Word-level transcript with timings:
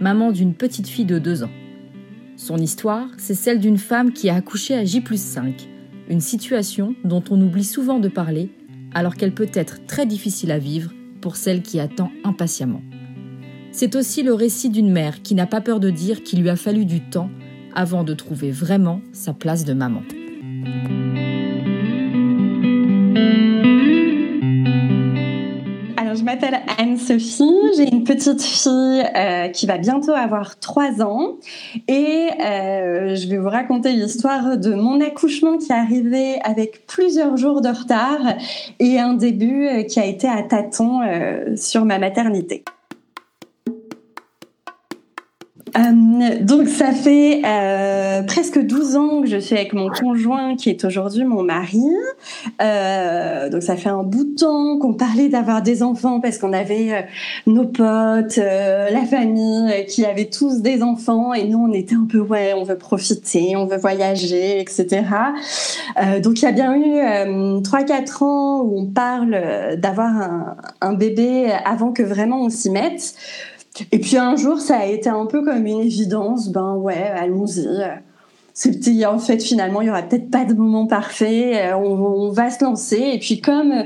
maman 0.00 0.32
d'une 0.32 0.54
petite 0.54 0.88
fille 0.88 1.04
de 1.04 1.18
2 1.18 1.44
ans. 1.44 1.50
Son 2.36 2.56
histoire, 2.56 3.06
c'est 3.18 3.34
celle 3.34 3.60
d'une 3.60 3.76
femme 3.76 4.12
qui 4.12 4.30
a 4.30 4.34
accouché 4.34 4.74
à 4.74 4.84
J 4.84 5.04
5, 5.14 5.68
une 6.08 6.20
situation 6.20 6.94
dont 7.04 7.22
on 7.30 7.40
oublie 7.40 7.64
souvent 7.64 8.00
de 8.00 8.08
parler 8.08 8.50
alors 8.94 9.14
qu'elle 9.14 9.34
peut 9.34 9.50
être 9.52 9.86
très 9.86 10.06
difficile 10.06 10.50
à 10.50 10.58
vivre 10.58 10.90
pour 11.20 11.36
celle 11.36 11.62
qui 11.62 11.78
attend 11.78 12.10
impatiemment. 12.24 12.82
C'est 13.72 13.94
aussi 13.94 14.22
le 14.22 14.32
récit 14.32 14.70
d'une 14.70 14.90
mère 14.90 15.22
qui 15.22 15.34
n'a 15.34 15.46
pas 15.46 15.60
peur 15.60 15.80
de 15.80 15.90
dire 15.90 16.22
qu'il 16.22 16.40
lui 16.40 16.48
a 16.48 16.56
fallu 16.56 16.86
du 16.86 17.00
temps 17.00 17.30
avant 17.74 18.02
de 18.02 18.14
trouver 18.14 18.50
vraiment 18.50 19.00
sa 19.12 19.32
place 19.32 19.64
de 19.64 19.74
maman. 19.74 20.02
Alors, 25.96 26.16
je 26.16 26.24
m'appelle 26.24 26.58
J'ai 27.18 27.88
une 27.90 28.04
petite 28.04 28.40
fille 28.42 29.04
euh, 29.16 29.48
qui 29.48 29.66
va 29.66 29.78
bientôt 29.78 30.12
avoir 30.12 30.60
3 30.60 31.02
ans 31.02 31.38
et 31.88 32.28
euh, 32.40 33.16
je 33.16 33.28
vais 33.28 33.36
vous 33.36 33.48
raconter 33.48 33.92
l'histoire 33.92 34.56
de 34.56 34.74
mon 34.74 35.00
accouchement 35.00 35.58
qui 35.58 35.72
est 35.72 35.74
arrivé 35.74 36.38
avec 36.44 36.86
plusieurs 36.86 37.36
jours 37.36 37.62
de 37.62 37.68
retard 37.68 38.36
et 38.78 39.00
un 39.00 39.14
début 39.14 39.66
euh, 39.66 39.82
qui 39.82 39.98
a 39.98 40.06
été 40.06 40.28
à 40.28 40.42
tâtons 40.42 41.00
sur 41.56 41.84
ma 41.84 41.98
maternité. 41.98 42.64
Euh, 45.76 46.38
donc 46.40 46.68
ça 46.68 46.92
fait 46.92 47.42
euh, 47.44 48.22
presque 48.22 48.58
12 48.58 48.96
ans 48.96 49.22
que 49.22 49.28
je 49.28 49.36
suis 49.36 49.56
avec 49.56 49.72
mon 49.72 49.88
conjoint 49.88 50.56
qui 50.56 50.70
est 50.70 50.84
aujourd'hui 50.84 51.24
mon 51.24 51.42
mari. 51.42 51.82
Euh, 52.60 53.48
donc 53.48 53.62
ça 53.62 53.76
fait 53.76 53.88
un 53.88 54.02
bout 54.02 54.24
de 54.24 54.34
temps 54.34 54.78
qu'on 54.78 54.94
parlait 54.94 55.28
d'avoir 55.28 55.62
des 55.62 55.82
enfants 55.82 56.20
parce 56.20 56.38
qu'on 56.38 56.52
avait 56.52 56.92
euh, 56.92 57.02
nos 57.46 57.66
potes, 57.66 58.38
euh, 58.38 58.90
la 58.90 59.04
famille 59.04 59.86
qui 59.86 60.04
avaient 60.04 60.30
tous 60.30 60.60
des 60.60 60.82
enfants 60.82 61.34
et 61.34 61.44
nous 61.44 61.58
on 61.58 61.72
était 61.72 61.94
un 61.94 62.06
peu 62.10 62.18
ouais 62.18 62.52
on 62.56 62.64
veut 62.64 62.78
profiter, 62.78 63.54
on 63.56 63.66
veut 63.66 63.78
voyager, 63.78 64.60
etc. 64.60 65.04
donc 66.22 66.40
il 66.40 66.44
y 66.44 66.48
a 66.48 66.52
bien 66.52 66.74
eu 66.74 67.60
3-4 67.60 68.24
ans 68.24 68.62
où 68.62 68.80
on 68.80 68.86
parle 68.86 69.76
d'avoir 69.76 70.08
un, 70.08 70.56
un 70.80 70.94
bébé 70.94 71.50
avant 71.64 71.92
que 71.92 72.02
vraiment 72.02 72.42
on 72.42 72.50
s'y 72.50 72.70
mette. 72.70 73.14
Et 73.92 73.98
puis 73.98 74.16
un 74.16 74.36
jour, 74.36 74.60
ça 74.60 74.78
a 74.78 74.86
été 74.86 75.08
un 75.08 75.26
peu 75.26 75.44
comme 75.44 75.66
une 75.66 75.80
évidence. 75.80 76.48
Ben 76.48 76.74
ouais, 76.74 77.02
allons-y. 77.16 77.66
C'est 78.52 79.06
en 79.06 79.18
fait 79.18 79.42
finalement, 79.42 79.80
il 79.80 79.88
y 79.88 79.90
aura 79.90 80.02
peut-être 80.02 80.30
pas 80.30 80.44
de 80.44 80.54
moment 80.54 80.86
parfait. 80.86 81.72
On, 81.74 82.30
va 82.30 82.50
se 82.50 82.62
lancer. 82.64 82.98
Et 83.14 83.18
puis 83.18 83.40
comme 83.40 83.72
euh, 83.72 83.84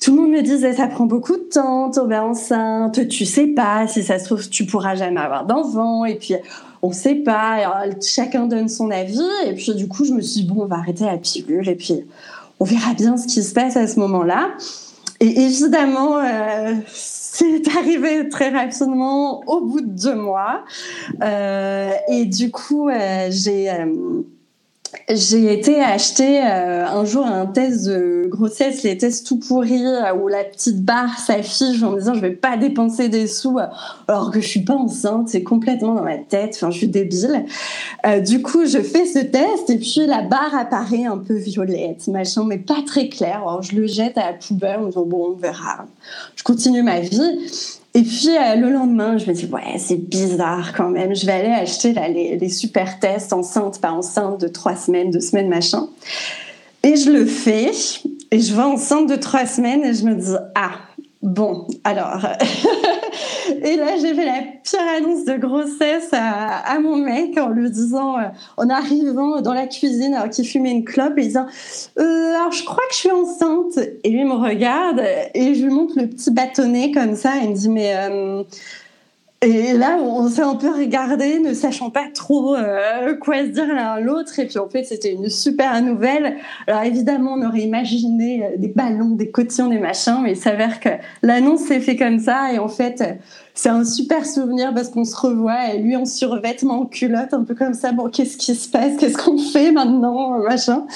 tout 0.00 0.14
le 0.14 0.22
monde 0.22 0.32
me 0.32 0.42
disait 0.42 0.72
ça 0.72 0.86
prend 0.86 1.06
beaucoup 1.06 1.36
de 1.36 1.48
temps, 1.50 1.90
tomber 1.90 2.18
enceinte, 2.18 3.08
tu 3.08 3.24
sais 3.24 3.46
pas 3.46 3.86
si 3.86 4.02
ça 4.02 4.18
se 4.18 4.24
trouve 4.24 4.48
tu 4.48 4.66
pourras 4.66 4.96
jamais 4.96 5.20
avoir 5.20 5.46
d'enfant. 5.46 6.04
Et 6.04 6.16
puis 6.16 6.34
on 6.82 6.92
sait 6.92 7.14
pas. 7.14 7.84
chacun 8.00 8.46
donne 8.46 8.68
son 8.68 8.90
avis. 8.90 9.22
Et 9.46 9.54
puis 9.54 9.74
du 9.74 9.88
coup, 9.88 10.04
je 10.04 10.12
me 10.12 10.20
suis 10.20 10.42
dit 10.42 10.46
bon, 10.46 10.62
on 10.62 10.66
va 10.66 10.76
arrêter 10.76 11.04
la 11.04 11.16
pilule 11.16 11.68
et 11.68 11.76
puis 11.76 12.04
on 12.60 12.64
verra 12.64 12.94
bien 12.94 13.16
ce 13.16 13.26
qui 13.26 13.42
se 13.42 13.54
passe 13.54 13.76
à 13.76 13.86
ce 13.86 13.98
moment-là. 14.00 14.50
Et 15.20 15.42
évidemment, 15.42 16.18
euh, 16.18 16.74
c'est 17.34 17.66
arrivé 17.78 18.28
très 18.28 18.50
rapidement 18.50 19.42
au 19.46 19.62
bout 19.62 19.80
de 19.80 19.86
deux 19.86 20.14
mois. 20.14 20.64
Euh, 21.22 21.92
et 22.08 22.26
du 22.26 22.50
coup, 22.50 22.90
euh, 22.90 23.28
j'ai 23.30 23.70
euh, 23.70 24.22
j'ai 25.08 25.52
été 25.52 25.80
acheter 25.80 26.44
euh, 26.44 26.86
un 26.86 27.04
jour 27.04 27.24
un 27.24 27.46
test 27.46 27.86
de 27.86 28.26
grossesse, 28.28 28.82
les 28.82 28.98
tests 28.98 29.26
tout 29.26 29.38
pourris, 29.38 29.86
euh, 29.86 30.14
où 30.14 30.28
la 30.28 30.44
petite 30.44 30.84
barre 30.84 31.18
s'affiche 31.18 31.82
en 31.82 31.92
me 31.92 31.98
disant 31.98 32.14
je 32.14 32.20
vais 32.20 32.32
pas 32.32 32.56
dépenser 32.58 33.08
des 33.08 33.26
sous 33.26 33.58
euh, 33.58 33.66
alors 34.06 34.30
que 34.30 34.40
je 34.40 34.46
suis 34.46 34.64
pas 34.64 34.74
enceinte, 34.74 35.28
c'est 35.28 35.42
complètement 35.42 35.94
dans 35.94 36.02
ma 36.02 36.18
tête, 36.18 36.52
enfin 36.54 36.70
je 36.70 36.78
suis 36.78 36.88
débile. 36.88 37.46
du 38.24 38.42
coup 38.42 38.66
je 38.66 38.78
fais 38.78 39.06
ce 39.06 39.20
test 39.20 39.70
et 39.70 39.78
puis 39.78 40.06
la 40.06 40.22
barre 40.22 40.54
apparaît 40.54 41.04
un 41.04 41.18
peu 41.18 41.34
violette, 41.34 42.06
machin, 42.08 42.44
mais 42.44 42.58
pas 42.58 42.82
très 42.86 43.08
clair. 43.08 43.38
Alors 43.38 43.62
je 43.62 43.74
le 43.74 43.86
jette 43.86 44.18
à 44.18 44.32
la 44.32 44.34
poubelle 44.34 44.80
en 44.80 44.86
disant 44.86 45.06
bon 45.06 45.32
on 45.32 45.36
verra. 45.36 45.86
Je 46.36 46.42
continue 46.42 46.82
ma 46.82 47.00
vie 47.00 47.80
et 47.94 48.02
puis 48.02 48.28
euh, 48.28 48.56
le 48.56 48.70
lendemain, 48.70 49.18
je 49.18 49.26
me 49.26 49.34
dis 49.34 49.46
ouais, 49.46 49.78
c'est 49.78 50.08
bizarre 50.08 50.72
quand 50.74 50.88
même. 50.88 51.14
Je 51.14 51.26
vais 51.26 51.32
aller 51.32 51.52
acheter 51.52 51.92
là, 51.92 52.08
les, 52.08 52.38
les, 52.38 52.48
super 52.48 52.98
tests 52.98 53.32
enceinte, 53.32 53.80
pas 53.80 53.92
enceinte 53.92 54.40
de 54.40 54.48
trois 54.48 54.76
semaines, 54.76 55.10
deux 55.10 55.20
semaines, 55.20 55.48
machin. 55.48 55.88
Et 56.82 56.96
je 56.96 57.10
le 57.10 57.26
fais. 57.26 57.70
Et 58.30 58.40
je 58.40 58.54
vais 58.54 58.62
enceinte 58.62 59.10
de 59.10 59.16
trois 59.16 59.44
semaines 59.44 59.84
et 59.84 59.92
je 59.92 60.04
me 60.04 60.14
dis 60.14 60.34
ah 60.54 60.72
bon 61.22 61.66
alors 61.84 62.26
Et 63.64 63.76
là, 63.76 63.96
j'ai 64.00 64.14
fait 64.14 64.24
la 64.24 64.42
pire 64.62 64.80
annonce 64.96 65.24
de 65.24 65.36
grossesse 65.36 66.10
à, 66.12 66.78
mon 66.80 66.96
mec 66.96 67.36
en 67.38 67.48
lui 67.48 67.70
disant, 67.70 68.18
euh, 68.18 68.24
en 68.56 68.68
arrivant 68.68 69.40
dans 69.40 69.52
la 69.52 69.66
cuisine, 69.66 70.14
alors 70.14 70.30
qu'il 70.30 70.46
fumait 70.46 70.70
une 70.70 70.84
clope, 70.84 71.18
et 71.18 71.22
disant, 71.22 71.46
euh, 71.98 72.34
alors 72.34 72.52
je 72.52 72.64
crois 72.64 72.82
que 72.88 72.94
je 72.94 72.98
suis 72.98 73.10
enceinte. 73.10 73.78
Et 74.04 74.10
lui 74.10 74.24
me 74.24 74.34
regarde 74.34 75.02
et 75.34 75.54
je 75.54 75.64
lui 75.64 75.72
montre 75.72 75.94
le 75.96 76.08
petit 76.08 76.30
bâtonnet 76.30 76.92
comme 76.92 77.14
ça. 77.14 77.36
Et 77.38 77.44
il 77.44 77.50
me 77.50 77.54
dit, 77.54 77.68
mais 77.68 77.94
euh, 77.94 78.42
et 79.42 79.72
là, 79.72 79.98
on 80.00 80.28
s'est 80.28 80.42
un 80.42 80.54
peu 80.54 80.70
regardé, 80.70 81.40
ne 81.40 81.52
sachant 81.52 81.90
pas 81.90 82.04
trop 82.14 82.54
euh, 82.54 83.16
quoi 83.16 83.38
se 83.38 83.48
dire 83.48 83.66
l'un 83.74 83.98
l'autre. 83.98 84.38
Et 84.38 84.46
puis 84.46 84.58
en 84.58 84.68
fait, 84.68 84.84
c'était 84.84 85.12
une 85.12 85.28
super 85.28 85.82
nouvelle. 85.82 86.36
Alors 86.68 86.84
évidemment, 86.84 87.34
on 87.34 87.44
aurait 87.44 87.62
imaginé 87.62 88.50
des 88.56 88.68
ballons, 88.68 89.10
des 89.10 89.32
cotillons, 89.32 89.66
des 89.66 89.80
machins, 89.80 90.20
mais 90.22 90.32
il 90.32 90.36
s'avère 90.36 90.78
que 90.78 90.90
l'annonce 91.22 91.62
s'est 91.62 91.80
fait 91.80 91.96
comme 91.96 92.20
ça. 92.20 92.52
Et 92.52 92.60
en 92.60 92.68
fait, 92.68 93.02
c'est 93.54 93.68
un 93.68 93.84
super 93.84 94.24
souvenir 94.24 94.72
parce 94.72 94.88
qu'on 94.88 95.04
se 95.04 95.14
revoit 95.14 95.74
et 95.74 95.78
lui 95.78 95.94
en 95.94 96.06
survêtement, 96.06 96.80
en 96.80 96.86
culotte, 96.86 97.34
un 97.34 97.44
peu 97.44 97.54
comme 97.54 97.74
ça. 97.74 97.92
Bon, 97.92 98.08
qu'est-ce 98.08 98.38
qui 98.38 98.54
se 98.54 98.68
passe? 98.68 98.96
Qu'est-ce 98.98 99.18
qu'on 99.18 99.36
fait 99.36 99.72
maintenant? 99.72 100.38
Machin. 100.38 100.86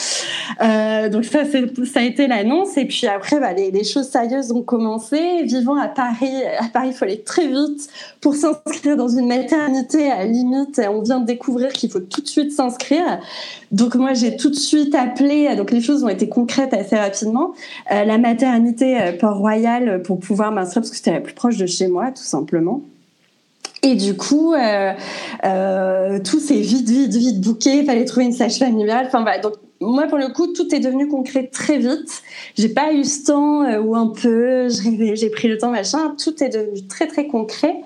Euh, 0.62 1.10
donc 1.10 1.24
ça, 1.24 1.40
ça 1.44 2.00
a 2.00 2.02
été 2.02 2.26
l'annonce. 2.26 2.78
Et 2.78 2.86
puis 2.86 3.06
après, 3.06 3.40
bah, 3.40 3.52
les, 3.52 3.84
choses 3.84 4.08
sérieuses 4.08 4.52
ont 4.52 4.62
commencé. 4.62 5.42
Vivant 5.42 5.76
à 5.76 5.86
Paris, 5.86 6.32
à 6.58 6.64
Paris, 6.72 6.88
il 6.88 6.94
faut 6.94 7.04
aller 7.04 7.20
très 7.20 7.46
vite 7.46 7.88
pour 8.22 8.34
s'inscrire 8.34 8.96
dans 8.96 9.08
une 9.08 9.28
maternité. 9.28 10.10
À 10.10 10.24
limite, 10.24 10.80
on 10.90 11.02
vient 11.02 11.20
de 11.20 11.26
découvrir 11.26 11.72
qu'il 11.72 11.90
faut 11.90 12.00
tout 12.00 12.22
de 12.22 12.28
suite 12.28 12.52
s'inscrire. 12.52 13.20
Donc 13.70 13.96
moi, 13.96 14.14
j'ai 14.14 14.36
tout 14.36 14.48
de 14.48 14.54
suite 14.54 14.94
appelé. 14.94 15.54
Donc 15.56 15.70
les 15.72 15.82
choses 15.82 16.04
ont 16.04 16.08
été 16.08 16.30
concrètes 16.30 16.72
assez 16.72 16.96
rapidement. 16.96 17.52
Euh, 17.92 18.04
la 18.04 18.16
maternité 18.16 18.98
euh, 18.98 19.12
Port-Royal 19.12 20.02
pour 20.02 20.18
pouvoir 20.18 20.52
m'inscrire 20.52 20.80
parce 20.80 20.90
que 20.90 20.96
c'était 20.96 21.12
la 21.12 21.20
plus 21.20 21.34
proche 21.34 21.58
de 21.58 21.66
chez 21.66 21.88
moi, 21.88 22.12
tout 22.12 22.22
simplement 22.22 22.45
Et 23.86 23.94
du 23.94 24.16
coup, 24.16 24.52
euh, 24.52 24.92
euh, 25.44 26.18
tout 26.18 26.40
s'est 26.40 26.60
vite, 26.60 26.88
vite, 26.88 27.14
vite 27.14 27.40
bouqué. 27.40 27.78
Il 27.78 27.86
fallait 27.86 28.04
trouver 28.04 28.26
une 28.26 28.32
sage 28.32 28.58
familiale. 28.58 29.04
Enfin 29.06 29.22
voilà. 29.22 29.38
Donc 29.38 29.54
moi, 29.80 30.08
pour 30.08 30.18
le 30.18 30.28
coup, 30.28 30.48
tout 30.48 30.74
est 30.74 30.80
devenu 30.80 31.06
concret 31.06 31.48
très 31.52 31.78
vite. 31.78 32.22
J'ai 32.58 32.70
pas 32.70 32.92
eu 32.92 33.04
ce 33.04 33.26
temps 33.26 33.62
euh, 33.62 33.80
ou 33.80 33.94
un 33.94 34.08
peu. 34.08 34.68
J'ai 34.68 35.30
pris 35.30 35.46
le 35.46 35.56
temps, 35.56 35.70
machin. 35.70 36.16
Tout 36.22 36.42
est 36.42 36.48
devenu 36.48 36.84
très, 36.88 37.06
très 37.06 37.28
concret. 37.28 37.76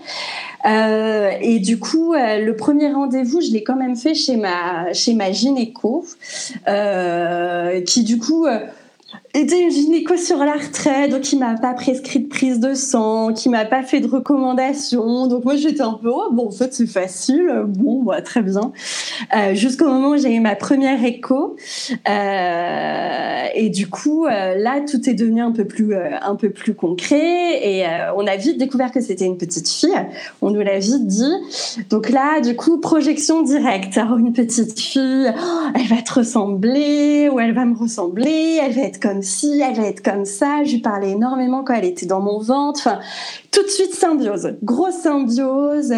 et 0.64 1.58
du 1.58 1.78
coup, 1.78 2.14
le 2.14 2.52
premier 2.52 2.90
rendez-vous, 2.90 3.42
je 3.42 3.50
l'ai 3.50 3.62
quand 3.62 3.76
même 3.76 3.96
fait 3.96 4.14
chez 4.14 4.36
ma 4.36 4.92
chez 4.94 5.12
ma 5.12 5.32
gynéco, 5.32 6.06
qui 7.86 8.04
du 8.04 8.18
coup 8.18 8.46
était 9.32 9.60
une 9.60 9.70
gynéco 9.70 10.16
sur 10.16 10.38
la 10.38 10.54
retraite, 10.54 11.10
donc 11.10 11.20
qui 11.20 11.36
m'a 11.36 11.54
pas 11.54 11.72
prescrit 11.74 12.20
de 12.20 12.28
prise 12.28 12.58
de 12.58 12.74
sang, 12.74 13.32
qui 13.32 13.48
m'a 13.48 13.64
pas 13.64 13.82
fait 13.82 14.00
de 14.00 14.08
recommandations. 14.08 15.28
Donc 15.28 15.44
moi 15.44 15.54
j'étais 15.56 15.82
un 15.82 15.92
peu 15.92 16.10
oh 16.10 16.28
bon 16.32 16.48
en 16.48 16.50
fait 16.50 16.74
c'est 16.74 16.86
facile, 16.86 17.48
bon 17.66 18.02
bah, 18.02 18.22
très 18.22 18.42
bien. 18.42 18.72
Euh, 19.36 19.54
Jusqu'au 19.54 19.86
moment 19.86 20.10
où 20.10 20.16
j'ai 20.16 20.34
eu 20.34 20.40
ma 20.40 20.56
première 20.56 21.04
écho 21.04 21.56
euh, 22.08 23.44
et 23.54 23.68
du 23.68 23.88
coup 23.88 24.26
euh, 24.26 24.56
là 24.56 24.80
tout 24.80 25.08
est 25.08 25.14
devenu 25.14 25.42
un 25.42 25.52
peu 25.52 25.64
plus 25.64 25.94
un 25.94 26.34
peu 26.34 26.50
plus 26.50 26.74
concret 26.74 27.18
et 27.62 27.84
on 28.16 28.26
a 28.26 28.36
vite 28.36 28.58
découvert 28.58 28.90
que 28.90 29.00
c'était 29.00 29.26
une 29.26 29.38
petite 29.38 29.68
fille. 29.68 29.90
On 30.42 30.50
nous 30.50 30.60
l'a 30.60 30.78
vite 30.78 31.06
dit. 31.06 31.34
Donc 31.88 32.10
là 32.10 32.40
du 32.40 32.56
coup 32.56 32.78
projection 32.78 33.42
directe. 33.42 33.96
Alors 33.96 34.18
une 34.18 34.32
petite 34.32 34.78
fille, 34.78 35.32
oh, 35.32 35.68
elle 35.74 35.86
va 35.86 36.02
te 36.02 36.14
ressembler 36.14 37.28
ou 37.32 37.38
elle 37.38 37.54
va 37.54 37.64
me 37.64 37.76
ressembler, 37.76 38.58
elle 38.60 38.72
va 38.72 38.82
être 38.82 39.00
comme 39.00 39.19
si, 39.22 39.60
elle 39.60 39.76
va 39.76 39.86
être 39.86 40.02
comme 40.02 40.24
ça. 40.24 40.64
Je 40.64 40.72
lui 40.72 40.80
parlais 40.80 41.10
énormément 41.10 41.64
quand 41.64 41.74
elle 41.74 41.84
était 41.84 42.06
dans 42.06 42.20
mon 42.20 42.38
ventre. 42.40 42.88
Tout 43.50 43.62
de 43.64 43.68
suite 43.68 43.94
symbiose, 43.94 44.54
grosse 44.62 44.98
symbiose. 44.98 45.92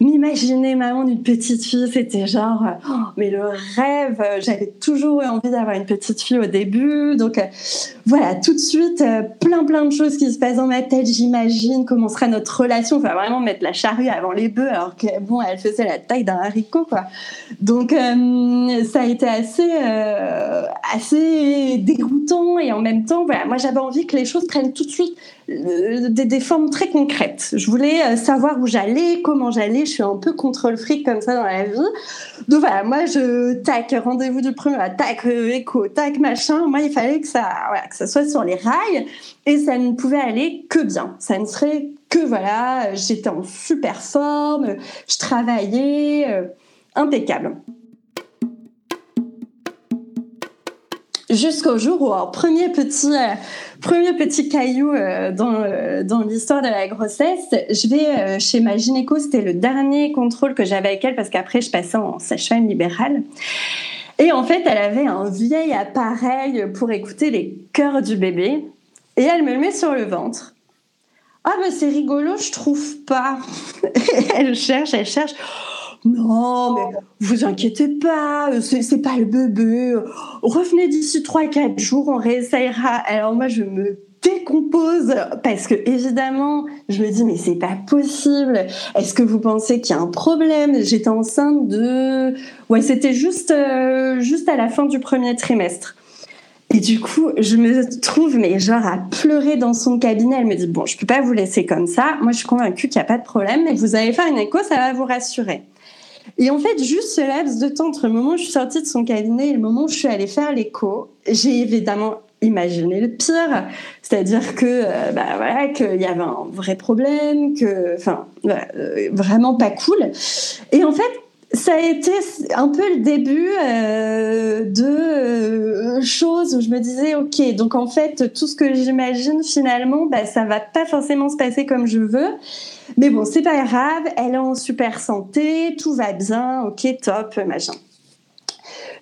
M'imaginer 0.00 0.74
maman 0.74 1.04
d'une 1.04 1.22
petite 1.22 1.64
fille, 1.64 1.88
c'était 1.92 2.26
genre, 2.26 2.64
oh, 2.88 2.92
mais 3.16 3.30
le 3.30 3.42
rêve. 3.76 4.22
J'avais 4.40 4.72
toujours 4.80 5.22
envie 5.22 5.50
d'avoir 5.50 5.76
une 5.76 5.86
petite 5.86 6.20
fille 6.20 6.38
au 6.38 6.46
début, 6.46 7.14
donc 7.16 7.38
euh, 7.38 7.44
voilà, 8.06 8.34
tout 8.34 8.52
de 8.52 8.58
suite, 8.58 9.00
euh, 9.00 9.22
plein 9.22 9.64
plein 9.64 9.84
de 9.84 9.92
choses 9.92 10.16
qui 10.16 10.32
se 10.32 10.38
passent 10.38 10.56
dans 10.56 10.66
ma 10.66 10.82
tête. 10.82 11.06
J'imagine 11.06 11.84
comment 11.84 12.08
sera 12.08 12.26
notre 12.26 12.62
relation. 12.62 12.96
Enfin, 12.96 13.14
vraiment 13.14 13.40
mettre 13.40 13.62
la 13.62 13.72
charrue 13.72 14.08
avant 14.08 14.32
les 14.32 14.48
bœufs, 14.48 14.68
alors 14.68 14.96
que 14.96 15.20
bon, 15.20 15.40
elle 15.40 15.58
faisait 15.58 15.84
la 15.84 15.98
taille 15.98 16.24
d'un 16.24 16.38
haricot, 16.38 16.86
quoi. 16.86 17.04
Donc 17.60 17.92
euh, 17.92 18.84
ça 18.84 19.02
a 19.02 19.06
été 19.06 19.26
assez 19.28 19.70
assez 20.94 21.78
déroutant 21.78 22.58
et 22.58 22.72
en 22.72 22.80
même 22.80 23.04
temps, 23.04 23.24
voilà, 23.24 23.44
moi 23.44 23.58
j'avais 23.58 23.78
envie 23.78 24.06
que 24.06 24.16
les 24.16 24.24
choses 24.24 24.46
prennent 24.46 24.72
tout 24.72 24.84
de 24.84 24.90
suite 24.90 25.16
des, 25.48 26.24
des 26.24 26.40
formes 26.40 26.70
très 26.70 26.88
concrète. 26.88 27.50
Je 27.52 27.70
voulais 27.70 28.02
euh, 28.02 28.16
savoir 28.16 28.58
où 28.60 28.66
j'allais, 28.66 29.22
comment 29.22 29.50
j'allais. 29.50 29.86
Je 29.86 29.90
suis 29.90 30.02
un 30.02 30.16
peu 30.16 30.32
contrôle 30.32 30.76
fric 30.76 31.04
comme 31.04 31.20
ça 31.20 31.34
dans 31.34 31.44
la 31.44 31.64
vie. 31.64 31.78
Donc 32.48 32.60
voilà, 32.60 32.82
moi 32.82 33.06
je 33.06 33.54
tac 33.54 33.94
rendez-vous 34.04 34.40
du 34.40 34.52
premier, 34.52 34.76
tac 34.98 35.24
euh, 35.26 35.50
écho, 35.50 35.86
tac 35.88 36.18
machin. 36.18 36.66
Moi 36.66 36.80
il 36.80 36.90
fallait 36.90 37.20
que 37.20 37.28
ça, 37.28 37.48
que 37.88 37.94
ça 37.94 38.06
soit 38.06 38.28
sur 38.28 38.42
les 38.42 38.56
rails 38.56 39.06
et 39.46 39.58
ça 39.58 39.78
ne 39.78 39.92
pouvait 39.92 40.20
aller 40.20 40.66
que 40.68 40.82
bien. 40.82 41.14
Ça 41.20 41.38
ne 41.38 41.44
serait 41.44 41.90
que 42.08 42.18
voilà, 42.18 42.94
j'étais 42.94 43.28
en 43.28 43.42
super 43.42 44.02
forme, 44.02 44.76
je 45.08 45.18
travaillais, 45.18 46.26
euh, 46.28 46.42
impeccable. 46.94 47.56
Jusqu'au 51.36 51.76
jour 51.76 52.00
où, 52.00 52.12
alors, 52.12 52.30
premier 52.30 52.70
petit 52.70 53.08
Premier 53.82 54.14
petit 54.14 54.48
caillou 54.48 54.92
euh, 54.92 55.32
dans, 55.32 55.52
euh, 55.52 56.02
dans 56.02 56.22
l'histoire 56.22 56.62
de 56.62 56.68
la 56.68 56.88
grossesse, 56.88 57.50
je 57.52 57.88
vais 57.88 58.06
euh, 58.06 58.38
chez 58.38 58.60
ma 58.60 58.78
gynéco, 58.78 59.18
c'était 59.18 59.42
le 59.42 59.52
dernier 59.52 60.12
contrôle 60.12 60.54
que 60.54 60.64
j'avais 60.64 60.88
avec 60.88 61.04
elle 61.04 61.14
parce 61.14 61.28
qu'après 61.28 61.60
je 61.60 61.70
passais 61.70 61.98
en 61.98 62.18
sage-femme 62.18 62.66
libérale. 62.66 63.22
Et 64.18 64.32
en 64.32 64.44
fait, 64.44 64.62
elle 64.64 64.78
avait 64.78 65.06
un 65.06 65.28
vieil 65.28 65.74
appareil 65.74 66.66
pour 66.72 66.90
écouter 66.90 67.30
les 67.30 67.58
cœurs 67.74 68.00
du 68.00 68.16
bébé 68.16 68.64
et 69.18 69.22
elle 69.22 69.42
me 69.42 69.52
le 69.52 69.58
met 69.58 69.72
sur 69.72 69.92
le 69.92 70.04
ventre. 70.04 70.54
Ah 71.44 71.52
ben 71.60 71.70
c'est 71.70 71.90
rigolo, 71.90 72.38
je 72.38 72.50
trouve 72.50 72.96
pas. 73.04 73.38
elle 74.34 74.54
cherche, 74.54 74.94
elle 74.94 75.06
cherche. 75.06 75.34
Non, 76.06 76.74
mais 76.74 76.98
vous 77.20 77.44
inquiétez 77.44 77.88
pas, 77.88 78.50
c'est 78.60 79.02
pas 79.02 79.16
le 79.18 79.24
bébé. 79.24 79.94
Revenez 80.42 80.88
d'ici 80.88 81.20
3-4 81.20 81.78
jours, 81.78 82.08
on 82.08 82.16
réessayera. 82.16 82.90
Alors 83.06 83.34
moi, 83.34 83.48
je 83.48 83.64
me 83.64 83.98
décompose 84.22 85.14
parce 85.42 85.66
que 85.66 85.74
évidemment, 85.74 86.66
je 86.88 87.02
me 87.02 87.10
dis 87.10 87.24
mais 87.24 87.36
c'est 87.36 87.56
pas 87.56 87.76
possible. 87.88 88.66
Est-ce 88.94 89.14
que 89.14 89.22
vous 89.22 89.40
pensez 89.40 89.80
qu'il 89.80 89.94
y 89.94 89.98
a 89.98 90.02
un 90.02 90.06
problème? 90.06 90.82
J'étais 90.82 91.08
enceinte 91.08 91.68
de 91.68 92.34
ouais, 92.68 92.82
c'était 92.82 93.12
juste 93.12 93.50
euh, 93.50 94.20
juste 94.20 94.48
à 94.48 94.56
la 94.56 94.68
fin 94.68 94.86
du 94.86 95.00
premier 95.00 95.34
trimestre. 95.36 95.96
Et 96.74 96.80
du 96.80 96.98
coup, 96.98 97.30
je 97.38 97.56
me 97.56 98.00
trouve, 98.00 98.36
mais 98.36 98.58
genre, 98.58 98.84
à 98.84 98.98
pleurer 98.98 99.56
dans 99.56 99.72
son 99.72 99.98
cabinet. 100.00 100.36
Elle 100.40 100.46
me 100.46 100.56
dit, 100.56 100.66
bon, 100.66 100.84
je 100.84 100.98
peux 100.98 101.06
pas 101.06 101.20
vous 101.20 101.32
laisser 101.32 101.64
comme 101.64 101.86
ça. 101.86 102.16
Moi, 102.20 102.32
je 102.32 102.38
suis 102.38 102.46
convaincue 102.46 102.88
qu'il 102.88 102.98
n'y 102.98 103.04
a 103.04 103.06
pas 103.06 103.18
de 103.18 103.24
problème, 103.24 103.62
mais 103.64 103.74
vous 103.74 103.94
allez 103.94 104.12
faire 104.12 104.26
une 104.26 104.38
écho, 104.38 104.58
ça 104.68 104.74
va 104.76 104.92
vous 104.92 105.04
rassurer. 105.04 105.62
Et 106.38 106.50
en 106.50 106.58
fait, 106.58 106.82
juste 106.82 107.08
ce 107.14 107.20
laps 107.20 107.58
de 107.58 107.68
temps 107.68 107.88
entre 107.88 108.06
le 108.06 108.12
moment 108.12 108.32
où 108.32 108.36
je 108.36 108.42
suis 108.42 108.52
sortie 108.52 108.82
de 108.82 108.86
son 108.86 109.04
cabinet 109.04 109.48
et 109.48 109.52
le 109.52 109.58
moment 109.58 109.84
où 109.84 109.88
je 109.88 109.94
suis 109.94 110.08
allée 110.08 110.26
faire 110.26 110.52
l'écho, 110.52 111.08
j'ai 111.26 111.60
évidemment 111.60 112.20
imaginé 112.42 113.00
le 113.00 113.08
pire, 113.08 113.66
c'est-à-dire 114.02 114.54
que 114.54 114.66
euh, 114.66 115.12
bah, 115.12 115.36
voilà 115.36 115.68
qu'il 115.68 116.00
y 116.00 116.04
avait 116.04 116.20
un 116.20 116.46
vrai 116.52 116.76
problème, 116.76 117.54
que 117.54 117.96
enfin 117.96 118.26
euh, 118.44 119.08
vraiment 119.12 119.54
pas 119.54 119.70
cool. 119.70 120.10
Et 120.72 120.84
en 120.84 120.92
fait, 120.92 121.10
ça 121.52 121.74
a 121.74 121.80
été 121.80 122.10
un 122.54 122.68
peu 122.68 122.96
le 122.96 123.00
début 123.00 123.48
euh, 123.62 124.64
de 124.64 126.00
choses 126.02 126.54
où 126.54 126.60
je 126.60 126.68
me 126.68 126.80
disais 126.80 127.14
ok 127.14 127.54
donc 127.54 127.74
en 127.74 127.86
fait 127.86 128.32
tout 128.34 128.46
ce 128.46 128.56
que 128.56 128.74
j'imagine 128.74 129.42
finalement 129.42 130.06
bah, 130.06 130.26
ça 130.26 130.44
va 130.44 130.60
pas 130.60 130.84
forcément 130.86 131.28
se 131.28 131.36
passer 131.36 131.64
comme 131.64 131.86
je 131.86 132.00
veux 132.00 132.34
mais 132.96 133.10
bon, 133.10 133.24
c'est 133.24 133.42
pas 133.42 133.64
grave, 133.64 134.04
elle 134.16 134.34
est 134.34 134.38
en 134.38 134.54
super 134.54 135.00
santé, 135.00 135.76
tout 135.78 135.94
va 135.94 136.12
bien, 136.12 136.62
ok, 136.62 136.86
top, 137.02 137.36
machin. 137.46 137.72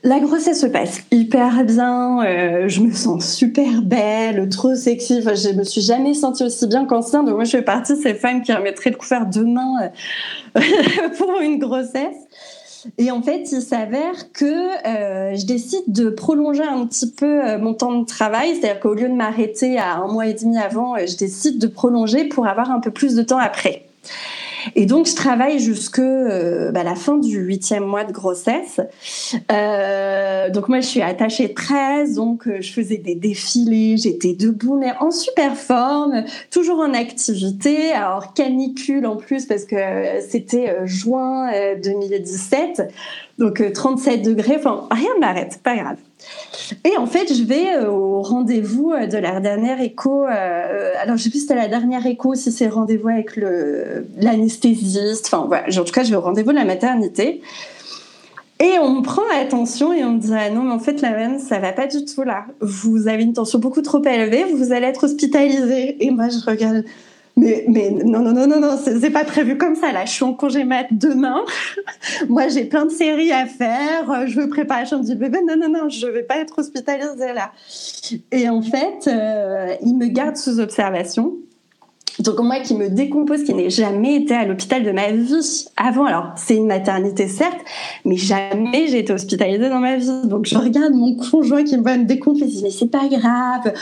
La 0.02 0.20
grossesse 0.20 0.60
se 0.60 0.66
passe 0.66 1.00
hyper 1.10 1.64
bien, 1.64 2.22
euh, 2.24 2.68
je 2.68 2.80
me 2.80 2.92
sens 2.92 3.26
super 3.34 3.80
belle, 3.82 4.48
trop 4.50 4.74
sexy. 4.74 5.18
Enfin, 5.20 5.34
je 5.34 5.50
me 5.50 5.64
suis 5.64 5.80
jamais 5.80 6.12
sentie 6.12 6.44
aussi 6.44 6.66
bien 6.66 6.84
qu'enceinte. 6.84 7.24
Donc 7.24 7.36
moi, 7.36 7.44
je 7.44 7.52
fais 7.52 7.62
partie 7.62 7.94
de 7.94 7.98
ces 7.98 8.12
femmes 8.12 8.42
qui 8.42 8.52
remettraient 8.52 8.90
le 8.90 8.96
couvert 8.96 9.26
demain 9.26 9.90
euh, 10.56 10.60
pour 11.16 11.40
une 11.40 11.58
grossesse. 11.58 12.16
Et 12.98 13.10
en 13.10 13.22
fait, 13.22 13.50
il 13.52 13.62
s'avère 13.62 14.32
que 14.32 14.44
euh, 14.44 15.34
je 15.34 15.46
décide 15.46 15.84
de 15.88 16.10
prolonger 16.10 16.62
un 16.62 16.86
petit 16.86 17.10
peu 17.10 17.44
euh, 17.44 17.58
mon 17.58 17.74
temps 17.74 17.98
de 17.98 18.04
travail, 18.04 18.54
c'est-à-dire 18.54 18.80
qu'au 18.80 18.94
lieu 18.94 19.08
de 19.08 19.14
m'arrêter 19.14 19.78
à 19.78 19.96
un 19.96 20.06
mois 20.06 20.26
et 20.26 20.34
demi 20.34 20.58
avant, 20.58 20.96
euh, 20.96 21.06
je 21.06 21.16
décide 21.16 21.58
de 21.58 21.66
prolonger 21.66 22.24
pour 22.24 22.46
avoir 22.46 22.70
un 22.70 22.80
peu 22.80 22.90
plus 22.90 23.14
de 23.14 23.22
temps 23.22 23.38
après. 23.38 23.86
Et 24.74 24.86
donc, 24.86 25.06
je 25.06 25.14
travaille 25.14 25.58
jusque 25.58 25.98
euh, 25.98 26.72
bah, 26.72 26.82
la 26.82 26.94
fin 26.94 27.18
du 27.18 27.38
huitième 27.38 27.84
mois 27.84 28.04
de 28.04 28.12
grossesse. 28.12 28.80
Euh, 29.52 30.50
donc, 30.50 30.68
moi, 30.68 30.80
je 30.80 30.86
suis 30.86 31.02
attachée 31.02 31.52
13, 31.52 32.14
donc 32.14 32.46
euh, 32.46 32.60
je 32.60 32.72
faisais 32.72 32.98
des 32.98 33.14
défilés, 33.14 33.96
j'étais 33.96 34.34
debout, 34.34 34.76
mais 34.78 34.92
en 35.00 35.10
super 35.10 35.56
forme, 35.56 36.24
toujours 36.50 36.80
en 36.80 36.94
activité. 36.94 37.92
Alors, 37.92 38.34
canicule 38.34 39.06
en 39.06 39.16
plus, 39.16 39.46
parce 39.46 39.64
que 39.64 39.76
c'était 40.28 40.76
juin 40.84 41.50
2017, 41.82 42.82
donc 43.38 43.62
37 43.72 44.22
degrés, 44.22 44.56
enfin, 44.56 44.86
rien 44.90 45.14
ne 45.16 45.20
m'arrête, 45.20 45.60
pas 45.62 45.76
grave. 45.76 45.96
Et 46.84 46.96
en 46.96 47.06
fait, 47.06 47.32
je 47.32 47.42
vais 47.42 47.76
euh, 47.76 47.90
au 47.90 48.22
rendez-vous 48.22 48.92
euh, 48.92 49.06
de 49.06 49.18
la 49.18 49.40
dernière 49.40 49.80
écho. 49.80 50.24
Euh, 50.24 50.92
alors, 51.00 51.16
je 51.16 51.24
sais 51.24 51.30
plus 51.30 51.40
si 51.40 51.46
c'était 51.46 51.60
la 51.60 51.68
dernière 51.68 52.06
écho, 52.06 52.34
si 52.34 52.52
c'est 52.52 52.68
rendez-vous 52.68 53.08
avec 53.08 53.38
l'anesthésiste. 54.16 55.26
Enfin, 55.26 55.46
voilà. 55.46 55.66
En 55.68 55.84
tout 55.84 55.92
cas, 55.92 56.04
je 56.04 56.10
vais 56.10 56.16
au 56.16 56.20
rendez-vous 56.20 56.50
de 56.50 56.56
la 56.56 56.64
maternité. 56.64 57.42
Et 58.60 58.78
on 58.80 59.00
me 59.00 59.02
prend 59.02 59.22
l'attention 59.34 59.92
et 59.92 60.04
on 60.04 60.12
me 60.12 60.20
dit 60.20 60.30
ah 60.32 60.48
non 60.48 60.62
mais 60.62 60.72
en 60.72 60.78
fait 60.78 61.00
la 61.00 61.12
veine 61.12 61.40
ça 61.40 61.58
va 61.58 61.72
pas 61.72 61.88
du 61.88 62.04
tout 62.04 62.22
là. 62.22 62.46
Vous 62.60 63.08
avez 63.08 63.24
une 63.24 63.32
tension 63.32 63.58
beaucoup 63.58 63.82
trop 63.82 64.00
élevée, 64.04 64.44
vous 64.44 64.72
allez 64.72 64.86
être 64.86 65.04
hospitalisé. 65.04 65.96
Et 66.04 66.12
moi 66.12 66.28
je 66.28 66.38
regarde 66.48 66.84
mais, 67.36 67.64
mais 67.68 67.90
non, 67.90 68.20
non, 68.20 68.32
non, 68.32 68.46
non, 68.46 68.60
non, 68.60 68.78
c'est 68.78 69.10
pas 69.10 69.24
prévu 69.24 69.58
comme 69.58 69.74
ça. 69.74 69.92
Là, 69.92 70.04
je 70.04 70.12
suis 70.12 70.24
en 70.24 70.34
congé 70.34 70.64
mat 70.64 70.86
demain. 70.92 71.44
Moi, 72.28 72.48
j'ai 72.48 72.64
plein 72.64 72.86
de 72.86 72.90
séries 72.90 73.32
à 73.32 73.46
faire. 73.46 74.26
Je 74.26 74.40
veux 74.40 74.48
préparer 74.48 74.82
la 74.82 74.86
chambre 74.86 75.04
du 75.04 75.16
bébé. 75.16 75.38
Non, 75.46 75.56
non, 75.56 75.68
non, 75.68 75.88
je 75.88 76.06
vais 76.06 76.22
pas 76.22 76.38
être 76.38 76.58
hospitalisée 76.58 77.32
là. 77.32 77.52
Et 78.30 78.48
en 78.48 78.62
fait, 78.62 79.08
euh, 79.08 79.74
il 79.82 79.96
me 79.96 80.06
garde 80.06 80.36
sous 80.36 80.60
observation. 80.60 81.34
Donc 82.20 82.38
moi 82.40 82.60
qui 82.60 82.74
me 82.74 82.88
décompose, 82.88 83.42
qui 83.42 83.54
n'ai 83.54 83.70
jamais 83.70 84.16
été 84.16 84.34
à 84.34 84.44
l'hôpital 84.44 84.82
de 84.84 84.92
ma 84.92 85.10
vie 85.10 85.66
avant, 85.76 86.04
alors 86.04 86.32
c'est 86.36 86.56
une 86.56 86.66
maternité 86.66 87.26
certes, 87.26 87.58
mais 88.04 88.16
jamais 88.16 88.86
j'ai 88.88 89.00
été 89.00 89.12
hospitalisée 89.12 89.68
dans 89.68 89.80
ma 89.80 89.96
vie. 89.96 90.22
Donc 90.24 90.46
je 90.46 90.56
regarde 90.56 90.94
mon 90.94 91.16
conjoint 91.16 91.64
qui 91.64 91.76
me 91.76 91.82
va 91.82 91.96
me 91.98 92.04
décomposer, 92.04 92.62
mais 92.62 92.70
c'est 92.70 92.90
pas 92.90 93.08
grave, 93.08 93.72